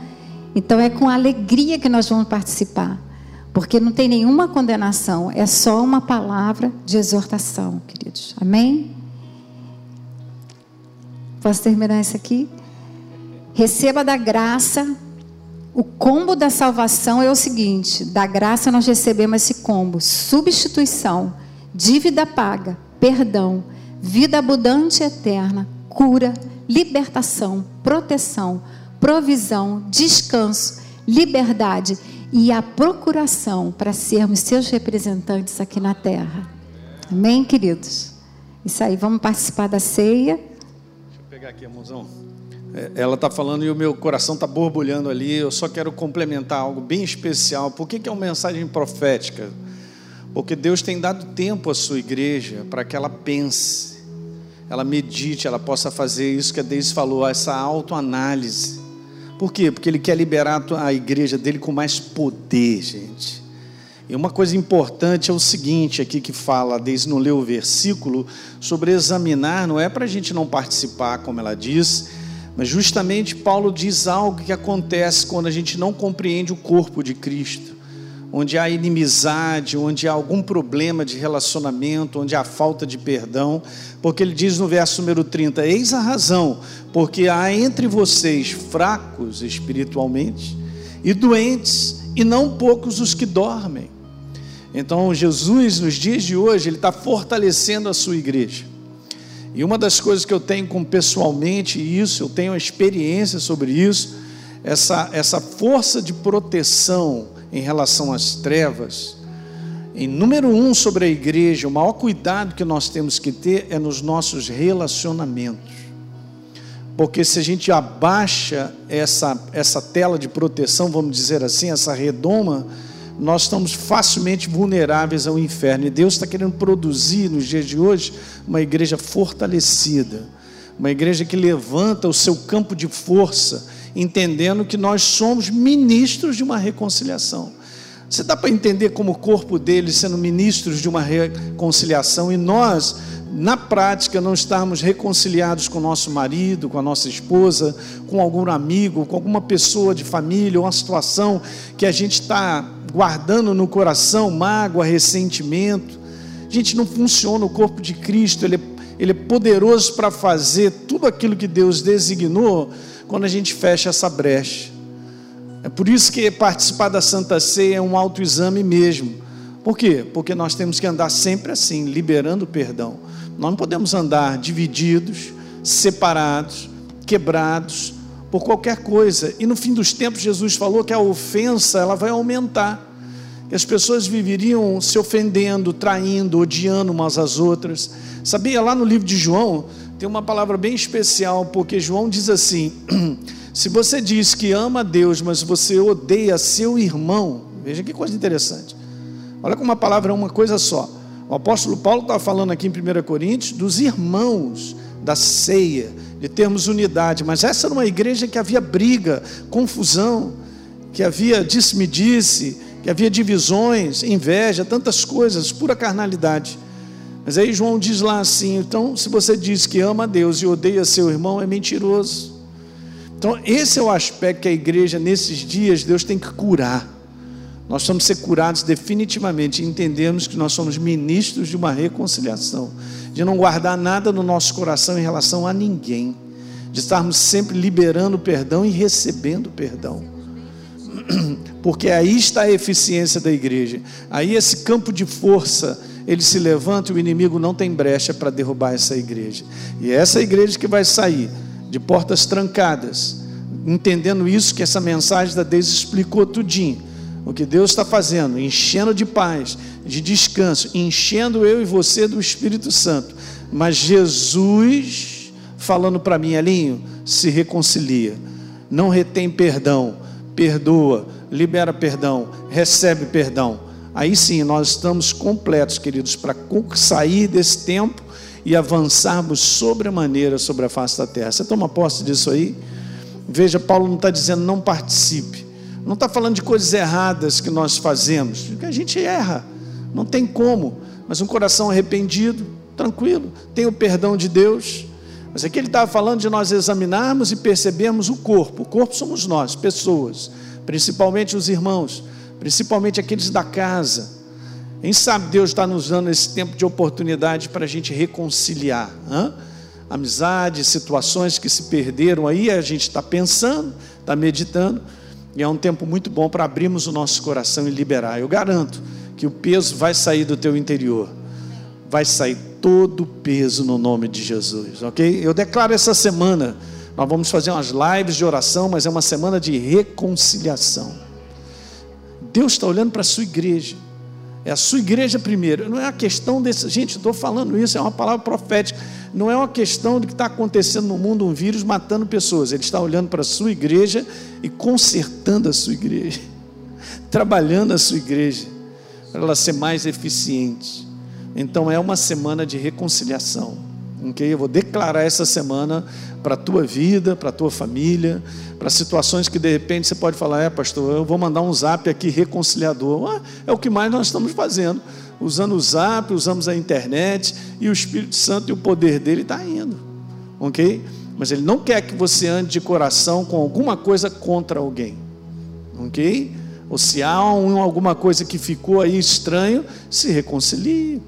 Então 0.54 0.78
é 0.78 0.90
com 0.90 1.08
alegria 1.08 1.78
que 1.78 1.88
nós 1.88 2.08
vamos 2.08 2.28
participar, 2.28 3.00
porque 3.52 3.80
não 3.80 3.92
tem 3.92 4.08
nenhuma 4.08 4.48
condenação, 4.48 5.30
é 5.30 5.46
só 5.46 5.82
uma 5.82 6.00
palavra 6.00 6.70
de 6.84 6.98
exortação, 6.98 7.80
queridos. 7.86 8.34
Amém? 8.40 8.90
Posso 11.40 11.62
terminar 11.62 12.00
isso 12.00 12.16
aqui? 12.16 12.48
Receba 13.54 14.04
da 14.04 14.16
graça. 14.16 14.96
O 15.78 15.84
combo 15.84 16.34
da 16.34 16.50
salvação 16.50 17.22
é 17.22 17.30
o 17.30 17.36
seguinte: 17.36 18.04
da 18.04 18.26
graça 18.26 18.68
nós 18.68 18.84
recebemos 18.84 19.42
esse 19.42 19.62
combo: 19.62 20.00
substituição, 20.00 21.32
dívida 21.72 22.26
paga, 22.26 22.76
perdão, 22.98 23.62
vida 24.02 24.38
abundante 24.38 25.04
e 25.04 25.06
eterna, 25.06 25.68
cura, 25.88 26.34
libertação, 26.68 27.64
proteção, 27.80 28.60
provisão, 28.98 29.84
descanso, 29.88 30.82
liberdade 31.06 31.96
e 32.32 32.50
a 32.50 32.60
procuração 32.60 33.70
para 33.70 33.92
sermos 33.92 34.40
seus 34.40 34.68
representantes 34.70 35.60
aqui 35.60 35.78
na 35.78 35.94
terra. 35.94 36.50
Amém, 37.08 37.44
queridos? 37.44 38.14
Isso 38.64 38.82
aí, 38.82 38.96
vamos 38.96 39.20
participar 39.20 39.68
da 39.68 39.78
ceia. 39.78 40.38
Deixa 40.38 41.20
eu 41.20 41.24
pegar 41.30 41.50
aqui, 41.50 41.62
irmãozão. 41.62 42.04
É, 42.74 42.92
ela 42.96 43.14
está 43.14 43.30
falando 43.30 43.64
e 43.64 43.70
o 43.70 43.74
meu 43.74 43.94
coração 43.94 44.34
está 44.34 44.46
borbulhando 44.46 45.08
ali. 45.08 45.34
Eu 45.34 45.50
só 45.50 45.68
quero 45.68 45.90
complementar 45.90 46.60
algo 46.60 46.80
bem 46.80 47.02
especial. 47.02 47.70
Por 47.70 47.88
que, 47.88 47.98
que 47.98 48.08
é 48.08 48.12
uma 48.12 48.26
mensagem 48.26 48.66
profética? 48.66 49.50
Porque 50.34 50.54
Deus 50.54 50.82
tem 50.82 51.00
dado 51.00 51.26
tempo 51.34 51.70
à 51.70 51.74
sua 51.74 51.98
igreja 51.98 52.66
para 52.70 52.84
que 52.84 52.94
ela 52.94 53.08
pense, 53.08 53.98
ela 54.68 54.84
medite, 54.84 55.46
ela 55.46 55.58
possa 55.58 55.90
fazer 55.90 56.32
isso 56.32 56.52
que 56.52 56.60
a 56.60 56.62
Deise 56.62 56.92
falou, 56.92 57.26
essa 57.26 57.54
autoanálise. 57.54 58.78
Por 59.38 59.52
quê? 59.52 59.70
Porque 59.70 59.88
Ele 59.88 59.98
quer 59.98 60.16
liberar 60.16 60.64
a 60.76 60.92
igreja 60.92 61.38
dele 61.38 61.58
com 61.58 61.72
mais 61.72 61.98
poder, 61.98 62.82
gente. 62.82 63.42
E 64.08 64.16
uma 64.16 64.30
coisa 64.30 64.56
importante 64.56 65.30
é 65.30 65.34
o 65.34 65.38
seguinte 65.38 66.00
aqui 66.00 66.20
que 66.20 66.32
fala, 66.32 66.78
desde 66.78 67.08
não 67.08 67.18
leu 67.18 67.38
o 67.38 67.44
versículo, 67.44 68.26
sobre 68.58 68.90
examinar, 68.90 69.68
não 69.68 69.78
é 69.78 69.88
para 69.88 70.06
a 70.06 70.08
gente 70.08 70.32
não 70.32 70.46
participar, 70.46 71.18
como 71.18 71.40
ela 71.40 71.54
diz, 71.54 72.08
mas 72.58 72.66
justamente 72.66 73.36
Paulo 73.36 73.70
diz 73.70 74.08
algo 74.08 74.42
que 74.42 74.52
acontece 74.52 75.24
quando 75.24 75.46
a 75.46 75.50
gente 75.50 75.78
não 75.78 75.92
compreende 75.92 76.52
o 76.52 76.56
corpo 76.56 77.04
de 77.04 77.14
Cristo, 77.14 77.76
onde 78.32 78.58
há 78.58 78.68
inimizade, 78.68 79.76
onde 79.76 80.08
há 80.08 80.12
algum 80.12 80.42
problema 80.42 81.04
de 81.04 81.16
relacionamento, 81.16 82.18
onde 82.18 82.34
há 82.34 82.42
falta 82.42 82.84
de 82.84 82.98
perdão, 82.98 83.62
porque 84.02 84.24
ele 84.24 84.34
diz 84.34 84.58
no 84.58 84.66
verso 84.66 85.00
número 85.00 85.22
30: 85.22 85.64
Eis 85.68 85.94
a 85.94 86.00
razão, 86.00 86.58
porque 86.92 87.28
há 87.28 87.54
entre 87.54 87.86
vocês 87.86 88.50
fracos 88.50 89.40
espiritualmente 89.40 90.58
e 91.04 91.14
doentes, 91.14 92.00
e 92.16 92.24
não 92.24 92.56
poucos 92.58 92.98
os 92.98 93.14
que 93.14 93.24
dormem. 93.24 93.88
Então, 94.74 95.14
Jesus, 95.14 95.78
nos 95.78 95.94
dias 95.94 96.24
de 96.24 96.34
hoje, 96.34 96.68
ele 96.68 96.76
está 96.76 96.90
fortalecendo 96.90 97.88
a 97.88 97.94
sua 97.94 98.16
igreja. 98.16 98.64
E 99.58 99.64
uma 99.64 99.76
das 99.76 99.98
coisas 99.98 100.24
que 100.24 100.32
eu 100.32 100.38
tenho 100.38 100.68
com 100.68 100.84
pessoalmente 100.84 101.80
isso, 101.80 102.22
eu 102.22 102.28
tenho 102.28 102.54
experiência 102.54 103.40
sobre 103.40 103.72
isso, 103.72 104.14
essa, 104.62 105.10
essa 105.12 105.40
força 105.40 106.00
de 106.00 106.12
proteção 106.12 107.26
em 107.52 107.60
relação 107.60 108.12
às 108.12 108.36
trevas. 108.36 109.16
Em 109.96 110.06
número 110.06 110.46
um 110.46 110.72
sobre 110.72 111.06
a 111.06 111.08
igreja, 111.08 111.66
o 111.66 111.72
maior 111.72 111.94
cuidado 111.94 112.54
que 112.54 112.64
nós 112.64 112.88
temos 112.88 113.18
que 113.18 113.32
ter 113.32 113.66
é 113.68 113.80
nos 113.80 114.00
nossos 114.00 114.48
relacionamentos. 114.48 115.72
Porque 116.96 117.24
se 117.24 117.40
a 117.40 117.42
gente 117.42 117.72
abaixa 117.72 118.72
essa, 118.88 119.36
essa 119.52 119.82
tela 119.82 120.16
de 120.20 120.28
proteção, 120.28 120.88
vamos 120.88 121.16
dizer 121.16 121.42
assim, 121.42 121.72
essa 121.72 121.92
redoma, 121.92 122.64
nós 123.18 123.42
estamos 123.42 123.72
facilmente 123.72 124.48
vulneráveis 124.48 125.26
ao 125.26 125.38
inferno. 125.38 125.86
E 125.86 125.90
Deus 125.90 126.14
está 126.14 126.26
querendo 126.26 126.52
produzir 126.52 127.28
nos 127.28 127.46
dias 127.46 127.66
de 127.66 127.78
hoje 127.78 128.12
uma 128.46 128.60
igreja 128.60 128.96
fortalecida, 128.96 130.26
uma 130.78 130.90
igreja 130.90 131.24
que 131.24 131.36
levanta 131.36 132.08
o 132.08 132.14
seu 132.14 132.36
campo 132.36 132.76
de 132.76 132.86
força, 132.86 133.66
entendendo 133.96 134.64
que 134.64 134.76
nós 134.76 135.02
somos 135.02 135.50
ministros 135.50 136.36
de 136.36 136.44
uma 136.44 136.56
reconciliação. 136.56 137.52
Você 138.08 138.22
dá 138.22 138.36
para 138.36 138.48
entender 138.48 138.90
como 138.90 139.12
o 139.12 139.18
corpo 139.18 139.58
dele 139.58 139.92
sendo 139.92 140.16
ministros 140.16 140.80
de 140.80 140.88
uma 140.88 141.02
reconciliação 141.02 142.32
e 142.32 142.36
nós 142.36 142.96
na 143.30 143.56
prática, 143.56 144.20
não 144.20 144.32
estarmos 144.32 144.80
reconciliados 144.80 145.68
com 145.68 145.78
nosso 145.80 146.10
marido, 146.10 146.68
com 146.68 146.78
a 146.78 146.82
nossa 146.82 147.08
esposa, 147.08 147.76
com 148.06 148.20
algum 148.20 148.50
amigo, 148.50 149.04
com 149.04 149.14
alguma 149.14 149.40
pessoa 149.40 149.94
de 149.94 150.02
família, 150.02 150.60
uma 150.60 150.72
situação 150.72 151.40
que 151.76 151.84
a 151.84 151.92
gente 151.92 152.20
está 152.22 152.68
guardando 152.92 153.54
no 153.54 153.66
coração 153.66 154.30
mágoa, 154.30 154.84
ressentimento. 154.84 155.98
Gente, 156.48 156.76
não 156.76 156.86
funciona 156.86 157.44
o 157.44 157.50
corpo 157.50 157.80
de 157.80 157.94
Cristo, 157.94 158.44
ele 158.44 158.56
é, 158.56 158.60
ele 158.98 159.10
é 159.12 159.14
poderoso 159.14 159.94
para 159.94 160.10
fazer 160.10 160.70
tudo 160.70 161.06
aquilo 161.06 161.36
que 161.36 161.46
Deus 161.46 161.82
designou 161.82 162.70
quando 163.06 163.24
a 163.24 163.28
gente 163.28 163.54
fecha 163.54 163.90
essa 163.90 164.08
brecha. 164.08 164.70
É 165.62 165.68
por 165.68 165.88
isso 165.88 166.12
que 166.12 166.30
participar 166.30 166.88
da 166.88 167.00
Santa 167.00 167.40
Ceia 167.40 167.76
é 167.76 167.80
um 167.80 167.96
autoexame 167.96 168.62
mesmo. 168.62 169.16
Por 169.62 169.76
quê? 169.76 170.06
Porque 170.14 170.34
nós 170.34 170.54
temos 170.54 170.80
que 170.80 170.86
andar 170.86 171.10
sempre 171.10 171.52
assim, 171.52 171.84
liberando 171.84 172.44
o 172.44 172.48
perdão. 172.48 172.98
Nós 173.36 173.50
não 173.50 173.56
podemos 173.56 173.92
andar 173.92 174.38
divididos, 174.38 175.32
separados, 175.62 176.70
quebrados 177.04 177.97
por 178.30 178.42
qualquer 178.42 178.78
coisa. 178.78 179.34
E 179.38 179.46
no 179.46 179.56
fim 179.56 179.72
dos 179.72 179.92
tempos 179.92 180.20
Jesus 180.20 180.56
falou 180.56 180.84
que 180.84 180.92
a 180.92 180.98
ofensa 180.98 181.78
ela 181.78 181.94
vai 181.94 182.10
aumentar. 182.10 182.86
Que 183.48 183.54
as 183.54 183.64
pessoas 183.64 184.06
viveriam 184.06 184.78
se 184.80 184.98
ofendendo, 184.98 185.72
traindo, 185.72 186.38
odiando 186.38 186.92
umas 186.92 187.16
às 187.16 187.38
outras. 187.38 187.90
Sabia 188.22 188.60
lá 188.60 188.74
no 188.74 188.84
livro 188.84 189.06
de 189.06 189.16
João 189.16 189.64
tem 189.98 190.08
uma 190.08 190.22
palavra 190.22 190.56
bem 190.56 190.74
especial, 190.74 191.46
porque 191.46 191.80
João 191.80 192.08
diz 192.08 192.30
assim: 192.30 192.72
se 193.52 193.68
você 193.68 194.00
diz 194.00 194.34
que 194.34 194.52
ama 194.52 194.80
a 194.80 194.84
Deus, 194.84 195.20
mas 195.20 195.42
você 195.42 195.78
odeia 195.80 196.38
seu 196.38 196.78
irmão, 196.78 197.42
veja 197.64 197.82
que 197.82 197.92
coisa 197.92 198.14
interessante. 198.14 198.76
Olha 199.42 199.56
como 199.56 199.72
a 199.72 199.76
palavra 199.76 200.12
é 200.12 200.14
uma 200.14 200.30
coisa 200.30 200.56
só. 200.56 200.88
O 201.28 201.34
apóstolo 201.34 201.76
Paulo 201.76 202.02
está 202.02 202.18
falando 202.18 202.52
aqui 202.52 202.68
em 202.68 202.70
1 202.70 203.02
Coríntios 203.02 203.52
dos 203.52 203.80
irmãos 203.80 204.76
da 205.02 205.16
ceia, 205.16 205.90
de 206.20 206.28
termos 206.28 206.66
unidade, 206.66 207.24
mas 207.24 207.44
essa 207.44 207.66
era 207.66 207.74
uma 207.74 207.86
igreja 207.86 208.26
que 208.26 208.38
havia 208.38 208.60
briga, 208.60 209.22
confusão, 209.50 210.32
que 210.92 211.02
havia 211.02 211.44
disse-me-disse, 211.44 212.58
que 212.82 212.90
havia 212.90 213.10
divisões, 213.10 214.02
inveja, 214.02 214.64
tantas 214.64 215.04
coisas, 215.04 215.52
pura 215.52 215.76
carnalidade. 215.76 216.58
Mas 217.24 217.36
aí 217.36 217.52
João 217.52 217.78
diz 217.78 218.00
lá 218.00 218.20
assim: 218.20 218.56
então, 218.56 218.96
se 218.96 219.08
você 219.08 219.36
diz 219.36 219.66
que 219.66 219.80
ama 219.80 220.04
a 220.04 220.06
Deus 220.06 220.38
e 220.38 220.46
odeia 220.46 220.84
seu 220.84 221.10
irmão, 221.10 221.40
é 221.40 221.46
mentiroso. 221.46 222.38
Então, 223.18 223.38
esse 223.44 223.78
é 223.78 223.82
o 223.82 223.90
aspecto 223.90 224.42
que 224.42 224.48
a 224.48 224.52
igreja, 224.52 224.98
nesses 224.98 225.38
dias, 225.38 225.82
Deus 225.84 226.04
tem 226.04 226.18
que 226.18 226.30
curar. 226.30 226.97
Nós 227.68 227.86
vamos 227.86 228.04
ser 228.04 228.16
curados 228.16 228.62
definitivamente 228.62 229.62
e 229.62 229.66
entendermos 229.66 230.26
que 230.26 230.38
nós 230.38 230.54
somos 230.54 230.78
ministros 230.78 231.48
de 231.48 231.56
uma 231.56 231.70
reconciliação, 231.70 232.70
de 233.12 233.22
não 233.24 233.36
guardar 233.36 233.76
nada 233.76 234.10
no 234.10 234.22
nosso 234.22 234.54
coração 234.54 234.98
em 234.98 235.02
relação 235.02 235.46
a 235.46 235.52
ninguém, 235.52 236.16
de 236.72 236.80
estarmos 236.80 237.18
sempre 237.18 237.58
liberando 237.58 238.18
perdão 238.18 238.64
e 238.64 238.70
recebendo 238.70 239.50
perdão. 239.50 240.02
Porque 241.62 241.90
aí 241.90 242.16
está 242.16 242.42
a 242.42 242.50
eficiência 242.50 243.20
da 243.20 243.30
igreja. 243.30 243.82
Aí 244.10 244.34
esse 244.34 244.58
campo 244.58 244.90
de 244.90 245.04
força, 245.04 245.78
ele 246.06 246.22
se 246.22 246.38
levanta 246.38 246.90
e 246.90 246.94
o 246.94 246.98
inimigo 246.98 247.38
não 247.38 247.52
tem 247.52 247.70
brecha 247.70 248.14
para 248.14 248.30
derrubar 248.30 248.72
essa 248.72 248.96
igreja. 248.96 249.44
E 249.78 249.90
é 249.90 249.94
essa 249.94 250.22
igreja 250.22 250.58
que 250.58 250.66
vai 250.66 250.86
sair 250.86 251.28
de 251.68 251.78
portas 251.78 252.24
trancadas, 252.24 253.16
entendendo 253.66 254.26
isso 254.26 254.54
que 254.54 254.62
essa 254.62 254.80
mensagem 254.80 255.34
da 255.34 255.42
Deus 255.42 255.66
explicou 255.66 256.24
tudinho 256.24 256.87
o 257.28 257.34
que 257.34 257.44
Deus 257.44 257.72
está 257.72 257.84
fazendo, 257.84 258.38
enchendo 258.38 258.94
de 258.94 259.04
paz, 259.04 259.58
de 259.84 260.00
descanso, 260.00 260.70
enchendo 260.72 261.44
eu 261.44 261.60
e 261.60 261.64
você 261.66 262.08
do 262.08 262.18
Espírito 262.18 262.72
Santo. 262.72 263.14
Mas 263.52 263.76
Jesus 263.76 265.30
falando 265.58 266.00
para 266.00 266.18
mim, 266.18 266.36
Alinho, 266.36 266.82
se 267.04 267.28
reconcilia, 267.28 268.16
não 268.70 268.88
retém 268.88 269.28
perdão, 269.28 269.96
perdoa, 270.34 271.06
libera 271.30 271.70
perdão, 271.70 272.30
recebe 272.48 273.04
perdão. 273.04 273.60
Aí 273.94 274.16
sim 274.16 274.42
nós 274.42 274.68
estamos 274.68 275.12
completos, 275.12 275.76
queridos, 275.76 276.16
para 276.16 276.34
sair 276.76 277.28
desse 277.28 277.66
tempo 277.66 278.02
e 278.42 278.56
avançarmos 278.56 279.40
sobremaneira 279.40 280.38
sobre 280.38 280.64
a 280.64 280.68
face 280.70 280.96
da 280.96 281.06
terra. 281.06 281.30
Você 281.30 281.44
toma 281.44 281.68
posse 281.68 282.02
disso 282.02 282.30
aí? 282.30 282.56
Veja, 283.28 283.60
Paulo 283.60 283.86
não 283.86 283.96
está 283.96 284.08
dizendo 284.08 284.42
não 284.44 284.62
participe. 284.62 285.47
Não 285.88 285.94
está 285.94 286.06
falando 286.06 286.34
de 286.34 286.42
coisas 286.42 286.74
erradas 286.74 287.40
que 287.40 287.48
nós 287.48 287.78
fazemos, 287.78 288.42
porque 288.42 288.66
a 288.66 288.70
gente 288.70 289.02
erra, 289.02 289.42
não 289.94 290.04
tem 290.04 290.26
como, 290.26 290.82
mas 291.08 291.22
um 291.22 291.26
coração 291.26 291.70
arrependido, 291.70 292.44
tranquilo, 292.76 293.32
tem 293.54 293.64
o 293.64 293.72
perdão 293.72 294.14
de 294.14 294.28
Deus, 294.28 294.84
Mas 295.32 295.44
aqui 295.44 295.58
ele 295.58 295.68
estava 295.68 295.90
falando 295.90 296.20
de 296.20 296.28
nós 296.28 296.52
examinarmos 296.52 297.32
e 297.32 297.36
percebermos 297.36 298.10
o 298.10 298.16
corpo. 298.16 298.62
O 298.62 298.66
corpo 298.66 298.94
somos 298.94 299.26
nós, 299.26 299.54
pessoas, 299.54 300.30
principalmente 300.66 301.36
os 301.36 301.48
irmãos, 301.48 302.04
principalmente 302.38 303.00
aqueles 303.00 303.30
da 303.30 303.44
casa. 303.44 304.10
Quem 304.82 304.92
sabe 304.92 305.28
Deus 305.28 305.50
está 305.50 305.66
nos 305.66 305.88
dando 305.88 306.10
esse 306.10 306.34
tempo 306.34 306.56
de 306.56 306.64
oportunidade 306.64 307.48
para 307.48 307.64
a 307.64 307.68
gente 307.68 307.94
reconciliar. 307.94 308.90
Hein? 309.10 309.32
Amizades, 309.88 310.66
situações 310.66 311.38
que 311.38 311.48
se 311.48 311.64
perderam 311.64 312.26
aí, 312.26 312.50
a 312.50 312.60
gente 312.60 312.82
está 312.82 313.02
pensando, 313.02 313.72
está 314.00 314.14
meditando, 314.14 314.82
e 315.36 315.42
é 315.42 315.48
um 315.48 315.56
tempo 315.56 315.86
muito 315.86 316.10
bom 316.10 316.28
para 316.28 316.44
abrirmos 316.44 316.86
o 316.86 316.92
nosso 316.92 317.22
coração 317.22 317.68
e 317.68 317.70
liberar. 317.70 318.20
Eu 318.20 318.28
garanto 318.28 318.82
que 319.16 319.26
o 319.26 319.30
peso 319.30 319.76
vai 319.76 319.94
sair 319.94 320.24
do 320.24 320.36
teu 320.36 320.56
interior, 320.56 321.08
vai 321.90 322.04
sair 322.04 322.36
todo 322.60 323.02
o 323.02 323.06
peso 323.06 323.64
no 323.64 323.78
nome 323.78 324.08
de 324.08 324.22
Jesus, 324.22 324.82
ok? 324.82 325.20
Eu 325.22 325.32
declaro 325.32 325.72
essa 325.72 325.94
semana, 325.94 326.56
nós 326.96 327.08
vamos 327.08 327.30
fazer 327.30 327.50
umas 327.50 327.68
lives 327.70 328.16
de 328.16 328.24
oração, 328.24 328.68
mas 328.68 328.86
é 328.86 328.90
uma 328.90 329.02
semana 329.02 329.38
de 329.38 329.56
reconciliação. 329.56 330.92
Deus 332.32 332.52
está 332.52 332.66
olhando 332.66 332.90
para 332.90 333.00
a 333.00 333.04
sua 333.04 333.22
igreja. 333.22 333.76
É 334.44 334.50
a 334.50 334.56
sua 334.56 334.78
igreja 334.78 335.18
primeiro. 335.18 335.68
Não 335.68 335.78
é 335.78 335.86
a 335.86 335.92
questão 335.92 336.40
desse. 336.40 336.68
Gente, 336.68 336.96
estou 336.96 337.12
falando 337.12 337.58
isso, 337.58 337.76
é 337.76 337.80
uma 337.80 337.90
palavra 337.90 338.24
profética. 338.24 338.78
Não 339.12 339.30
é 339.30 339.36
uma 339.36 339.48
questão 339.48 340.00
de 340.00 340.06
que 340.06 340.12
está 340.12 340.26
acontecendo 340.26 340.86
no 340.86 340.98
mundo 340.98 341.26
um 341.26 341.34
vírus 341.34 341.62
matando 341.62 342.06
pessoas. 342.06 342.52
Ele 342.52 342.62
está 342.62 342.80
olhando 342.80 343.08
para 343.08 343.20
a 343.20 343.24
sua 343.24 343.50
igreja 343.50 344.06
e 344.42 344.48
consertando 344.48 345.48
a 345.48 345.52
sua 345.52 345.72
igreja, 345.72 346.20
trabalhando 347.10 347.72
a 347.72 347.78
sua 347.78 347.98
igreja, 347.98 348.46
para 349.10 349.22
ela 349.22 349.34
ser 349.34 349.52
mais 349.52 349.86
eficiente. 349.86 350.86
Então 351.34 351.70
é 351.70 351.78
uma 351.78 351.96
semana 351.96 352.46
de 352.46 352.56
reconciliação. 352.56 353.67
Okay? 354.02 354.32
Eu 354.32 354.38
vou 354.38 354.48
declarar 354.48 355.02
essa 355.02 355.26
semana 355.26 355.84
para 356.22 356.34
a 356.34 356.36
tua 356.36 356.62
vida, 356.62 357.16
para 357.16 357.30
a 357.30 357.32
tua 357.32 357.50
família, 357.50 358.22
para 358.58 358.70
situações 358.70 359.28
que 359.28 359.38
de 359.38 359.50
repente 359.50 359.86
você 359.86 359.94
pode 359.94 360.16
falar: 360.16 360.42
é, 360.42 360.50
pastor, 360.50 360.96
eu 360.96 361.04
vou 361.04 361.18
mandar 361.18 361.42
um 361.42 361.52
zap 361.52 361.88
aqui 361.88 362.08
reconciliador. 362.08 363.16
Ah, 363.16 363.22
é 363.46 363.52
o 363.52 363.58
que 363.58 363.70
mais 363.70 363.90
nós 363.90 364.06
estamos 364.08 364.32
fazendo. 364.32 364.80
Usando 365.20 365.54
o 365.54 365.60
zap, 365.60 366.12
usamos 366.12 366.48
a 366.48 366.54
internet 366.54 367.34
e 367.60 367.68
o 367.68 367.72
Espírito 367.72 368.14
Santo 368.14 368.50
e 368.50 368.52
o 368.52 368.56
poder 368.56 369.00
dele 369.00 369.22
está 369.22 369.44
indo. 369.44 369.76
Ok? 370.38 370.84
Mas 371.16 371.32
ele 371.32 371.42
não 371.42 371.58
quer 371.58 371.80
que 371.80 371.94
você 371.94 372.28
ande 372.28 372.50
de 372.50 372.60
coração 372.60 373.24
com 373.24 373.36
alguma 373.36 373.76
coisa 373.76 374.08
contra 374.08 374.60
alguém. 374.60 374.96
Ok? 375.78 376.32
Ou 376.70 376.78
se 376.78 377.02
há 377.02 377.24
um, 377.24 377.60
alguma 377.60 377.94
coisa 377.94 378.24
que 378.24 378.38
ficou 378.38 378.80
aí 378.80 378.96
estranho, 378.98 379.64
se 379.90 380.12
reconcilie 380.12 381.02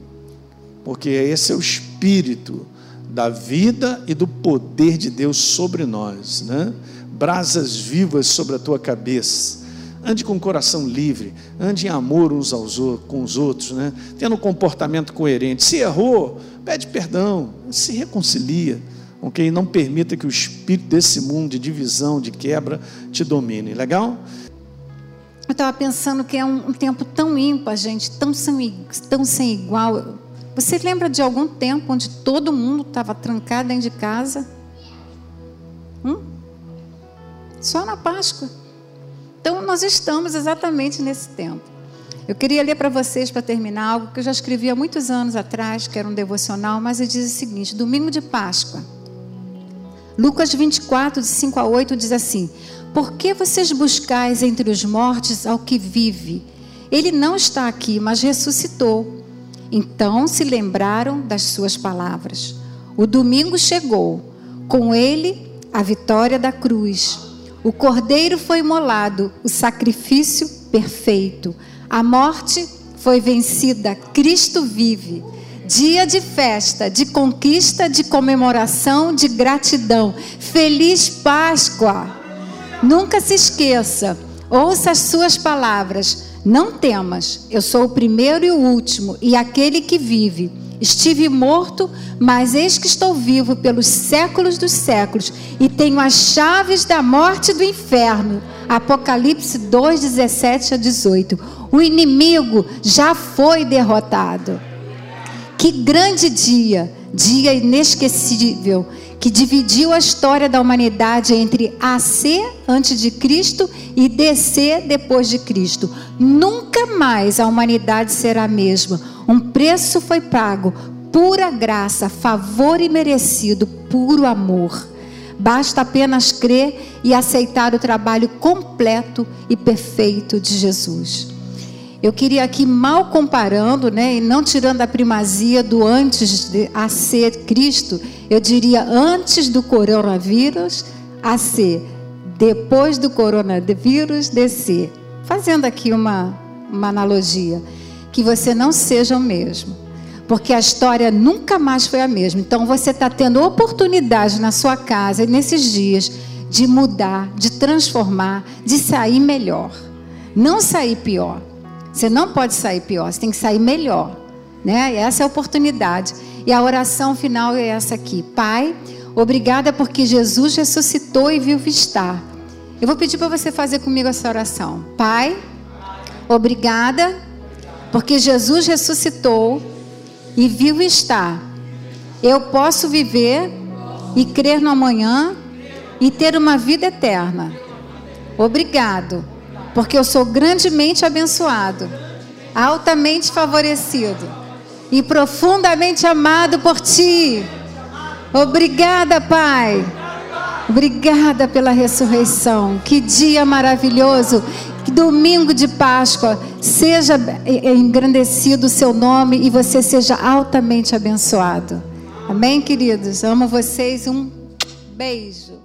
porque 0.84 1.08
esse 1.08 1.52
é 1.52 1.54
o 1.54 1.60
espírito 1.60 2.66
da 3.10 3.28
vida 3.28 4.02
e 4.06 4.14
do 4.14 4.26
poder 4.26 4.96
de 4.96 5.10
Deus 5.10 5.36
sobre 5.36 5.84
nós, 5.84 6.42
né? 6.42 6.72
Brasas 7.12 7.76
vivas 7.76 8.26
sobre 8.26 8.56
a 8.56 8.58
tua 8.58 8.78
cabeça. 8.78 9.60
Ande 10.02 10.24
com 10.24 10.34
o 10.34 10.40
coração 10.40 10.88
livre, 10.88 11.34
ande 11.58 11.86
em 11.86 11.90
amor 11.90 12.32
uns 12.32 12.52
aos 12.52 12.78
outros, 12.78 13.06
com 13.06 13.22
os 13.22 13.36
outros, 13.36 13.72
né? 13.72 13.92
Tendo 14.18 14.34
um 14.34 14.38
comportamento 14.38 15.12
coerente. 15.12 15.62
Se 15.62 15.76
errou, 15.76 16.40
pede 16.64 16.86
perdão, 16.86 17.50
se 17.70 17.92
reconcilia, 17.92 18.80
ok? 19.20 19.50
Não 19.50 19.66
permita 19.66 20.16
que 20.16 20.26
o 20.26 20.30
espírito 20.30 20.88
desse 20.88 21.20
mundo 21.20 21.50
de 21.50 21.58
divisão, 21.58 22.20
de 22.20 22.30
quebra, 22.30 22.80
te 23.12 23.24
domine. 23.24 23.74
Legal? 23.74 24.16
Eu 25.46 25.52
estava 25.52 25.76
pensando 25.76 26.22
que 26.22 26.36
é 26.36 26.44
um, 26.44 26.72
tempo 26.72 27.04
tão 27.04 27.36
ímpar, 27.36 27.76
gente, 27.76 28.08
tão 28.12 28.32
sem, 28.32 28.72
tão 29.10 29.24
sem 29.24 29.52
igual. 29.52 30.14
Você 30.60 30.76
lembra 30.76 31.08
de 31.08 31.22
algum 31.22 31.48
tempo 31.48 31.90
onde 31.90 32.10
todo 32.10 32.52
mundo 32.52 32.82
estava 32.82 33.14
trancado 33.14 33.68
dentro 33.68 33.84
de 33.84 33.90
casa? 33.90 34.46
Hum? 36.04 36.22
Só 37.62 37.86
na 37.86 37.96
Páscoa. 37.96 38.48
Então, 39.40 39.62
nós 39.62 39.82
estamos 39.82 40.34
exatamente 40.34 41.00
nesse 41.00 41.30
tempo. 41.30 41.62
Eu 42.28 42.34
queria 42.34 42.62
ler 42.62 42.74
para 42.74 42.90
vocês, 42.90 43.30
para 43.30 43.40
terminar, 43.40 43.84
algo 43.84 44.12
que 44.12 44.20
eu 44.20 44.22
já 44.22 44.30
escrevi 44.30 44.68
há 44.68 44.76
muitos 44.76 45.10
anos 45.10 45.34
atrás, 45.34 45.88
que 45.88 45.98
era 45.98 46.06
um 46.06 46.12
devocional, 46.12 46.78
mas 46.78 47.00
ele 47.00 47.08
diz 47.08 47.32
o 47.32 47.34
seguinte: 47.34 47.74
domingo 47.74 48.10
de 48.10 48.20
Páscoa. 48.20 48.84
Lucas 50.18 50.52
24, 50.52 51.22
de 51.22 51.26
5 51.26 51.58
a 51.58 51.64
8, 51.64 51.96
diz 51.96 52.12
assim: 52.12 52.50
Por 52.92 53.12
que 53.12 53.32
vocês 53.32 53.72
buscais 53.72 54.42
entre 54.42 54.70
os 54.70 54.84
mortos 54.84 55.46
ao 55.46 55.58
que 55.58 55.78
vive? 55.78 56.44
Ele 56.90 57.10
não 57.10 57.34
está 57.34 57.66
aqui, 57.66 57.98
mas 57.98 58.20
ressuscitou. 58.20 59.19
Então 59.70 60.26
se 60.26 60.42
lembraram 60.42 61.20
das 61.20 61.42
suas 61.42 61.76
palavras. 61.76 62.56
O 62.96 63.06
domingo 63.06 63.56
chegou, 63.56 64.20
com 64.68 64.94
ele 64.94 65.50
a 65.72 65.82
vitória 65.82 66.38
da 66.38 66.50
cruz. 66.50 67.18
O 67.62 67.72
cordeiro 67.72 68.38
foi 68.38 68.58
imolado, 68.60 69.32
o 69.44 69.48
sacrifício 69.48 70.48
perfeito. 70.72 71.54
A 71.88 72.02
morte 72.02 72.68
foi 72.96 73.20
vencida, 73.20 73.94
Cristo 73.94 74.62
vive. 74.64 75.22
Dia 75.66 76.04
de 76.04 76.20
festa, 76.20 76.90
de 76.90 77.06
conquista, 77.06 77.88
de 77.88 78.02
comemoração, 78.02 79.14
de 79.14 79.28
gratidão. 79.28 80.14
Feliz 80.38 81.08
Páscoa! 81.08 82.18
Nunca 82.82 83.20
se 83.20 83.34
esqueça, 83.34 84.18
ouça 84.48 84.90
as 84.90 84.98
suas 84.98 85.36
palavras 85.36 86.29
não 86.44 86.72
temas, 86.72 87.46
eu 87.50 87.60
sou 87.60 87.84
o 87.84 87.88
primeiro 87.90 88.44
e 88.44 88.50
o 88.50 88.56
último, 88.56 89.16
e 89.20 89.36
aquele 89.36 89.80
que 89.80 89.98
vive. 89.98 90.50
Estive 90.80 91.28
morto, 91.28 91.90
mas 92.18 92.54
eis 92.54 92.78
que 92.78 92.86
estou 92.86 93.12
vivo 93.12 93.54
pelos 93.54 93.86
séculos 93.86 94.56
dos 94.56 94.72
séculos, 94.72 95.30
e 95.60 95.68
tenho 95.68 96.00
as 96.00 96.14
chaves 96.14 96.86
da 96.86 97.02
morte 97.02 97.50
e 97.50 97.54
do 97.54 97.62
inferno. 97.62 98.42
Apocalipse 98.66 99.58
2, 99.58 100.00
17 100.00 100.74
a 100.74 100.76
18. 100.78 101.38
O 101.70 101.82
inimigo 101.82 102.64
já 102.82 103.14
foi 103.14 103.66
derrotado. 103.66 104.58
Que 105.58 105.70
grande 105.70 106.30
dia, 106.30 106.90
dia 107.12 107.52
inesquecível 107.52 108.86
que 109.20 109.30
dividiu 109.30 109.92
a 109.92 109.98
história 109.98 110.48
da 110.48 110.58
humanidade 110.58 111.34
entre 111.34 111.76
AC 111.78 112.42
antes 112.66 112.98
de 112.98 113.10
Cristo 113.10 113.68
e 113.94 114.08
DC 114.08 114.84
depois 114.88 115.28
de 115.28 115.38
Cristo. 115.38 115.94
Nunca 116.18 116.86
mais 116.86 117.38
a 117.38 117.46
humanidade 117.46 118.12
será 118.12 118.44
a 118.44 118.48
mesma. 118.48 118.98
Um 119.28 119.38
preço 119.38 120.00
foi 120.00 120.22
pago, 120.22 120.72
pura 121.12 121.50
graça, 121.50 122.08
favor 122.08 122.80
imerecido, 122.80 123.66
puro 123.66 124.24
amor. 124.24 124.88
Basta 125.38 125.82
apenas 125.82 126.32
crer 126.32 127.00
e 127.04 127.12
aceitar 127.12 127.74
o 127.74 127.78
trabalho 127.78 128.28
completo 128.28 129.26
e 129.50 129.56
perfeito 129.56 130.40
de 130.40 130.56
Jesus. 130.56 131.39
Eu 132.02 132.14
queria 132.14 132.44
aqui, 132.44 132.64
mal 132.64 133.06
comparando, 133.06 133.90
né, 133.90 134.14
e 134.16 134.20
não 134.22 134.42
tirando 134.42 134.80
a 134.80 134.86
primazia 134.86 135.62
do 135.62 135.86
antes 135.86 136.50
de 136.50 136.70
a 136.72 136.88
ser 136.88 137.44
Cristo, 137.44 138.00
eu 138.30 138.40
diria 138.40 138.82
antes 138.82 139.50
do 139.50 139.62
coronavírus 139.62 140.86
a 141.22 141.36
ser, 141.36 141.86
depois 142.38 142.96
do 142.96 143.10
coronavírus 143.10 144.30
descer. 144.30 144.90
Fazendo 145.24 145.66
aqui 145.66 145.92
uma, 145.92 146.34
uma 146.72 146.88
analogia, 146.88 147.62
que 148.10 148.22
você 148.22 148.54
não 148.54 148.72
seja 148.72 149.18
o 149.18 149.20
mesmo, 149.20 149.76
porque 150.26 150.54
a 150.54 150.58
história 150.58 151.10
nunca 151.10 151.58
mais 151.58 151.86
foi 151.86 152.00
a 152.00 152.08
mesma. 152.08 152.40
Então 152.40 152.64
você 152.64 152.92
está 152.92 153.10
tendo 153.10 153.42
oportunidade 153.42 154.40
na 154.40 154.50
sua 154.50 154.74
casa 154.74 155.26
nesses 155.26 155.70
dias 155.70 156.10
de 156.48 156.66
mudar, 156.66 157.28
de 157.36 157.52
transformar, 157.52 158.42
de 158.64 158.78
sair 158.78 159.20
melhor, 159.20 159.70
não 160.34 160.62
sair 160.62 160.96
pior. 160.96 161.49
Você 162.00 162.08
não 162.08 162.32
pode 162.32 162.54
sair 162.54 162.80
pior, 162.80 163.12
você 163.12 163.20
tem 163.20 163.30
que 163.30 163.36
sair 163.36 163.58
melhor. 163.58 164.16
Né? 164.64 164.94
E 164.94 164.96
essa 164.96 165.22
é 165.22 165.24
a 165.24 165.26
oportunidade. 165.26 166.14
E 166.46 166.52
a 166.52 166.62
oração 166.62 167.14
final 167.14 167.54
é 167.54 167.66
essa 167.66 167.94
aqui. 167.94 168.22
Pai, 168.22 168.74
obrigada 169.14 169.70
porque 169.70 170.06
Jesus 170.06 170.56
ressuscitou 170.56 171.30
e 171.30 171.38
viu 171.38 171.58
estar. 171.66 172.24
Eu 172.80 172.86
vou 172.86 172.96
pedir 172.96 173.18
para 173.18 173.28
você 173.28 173.52
fazer 173.52 173.80
comigo 173.80 174.08
essa 174.08 174.26
oração. 174.30 174.82
Pai, 174.96 175.36
obrigada 176.26 177.14
porque 177.92 178.18
Jesus 178.18 178.66
ressuscitou 178.66 179.60
e 180.34 180.48
viu 180.48 180.80
estar. 180.80 181.38
Eu 182.22 182.40
posso 182.40 182.88
viver 182.88 183.52
e 184.16 184.24
crer 184.24 184.58
no 184.58 184.70
amanhã 184.70 185.36
e 186.00 186.10
ter 186.10 186.34
uma 186.34 186.56
vida 186.56 186.86
eterna. 186.86 187.52
Obrigado 188.38 189.22
porque 189.74 189.96
eu 189.96 190.04
sou 190.04 190.24
grandemente 190.24 191.04
abençoado, 191.04 191.88
altamente 192.54 193.30
favorecido 193.30 194.28
e 194.90 195.02
profundamente 195.02 196.06
amado 196.06 196.58
por 196.58 196.80
Ti. 196.80 197.44
Obrigada, 198.32 199.20
Pai. 199.20 199.84
Obrigada 200.68 201.48
pela 201.48 201.72
ressurreição. 201.72 202.80
Que 202.84 203.00
dia 203.00 203.44
maravilhoso. 203.44 204.42
Que 204.84 204.90
domingo 204.90 205.52
de 205.52 205.66
Páscoa 205.66 206.40
seja 206.60 207.16
engrandecido 207.44 208.66
o 208.66 208.70
seu 208.70 208.94
nome 208.94 209.38
e 209.44 209.50
você 209.50 209.82
seja 209.82 210.14
altamente 210.14 210.94
abençoado. 210.94 211.82
Amém, 212.28 212.60
queridos? 212.60 213.24
Amo 213.24 213.48
vocês. 213.48 214.06
Um 214.06 214.30
beijo. 214.96 215.59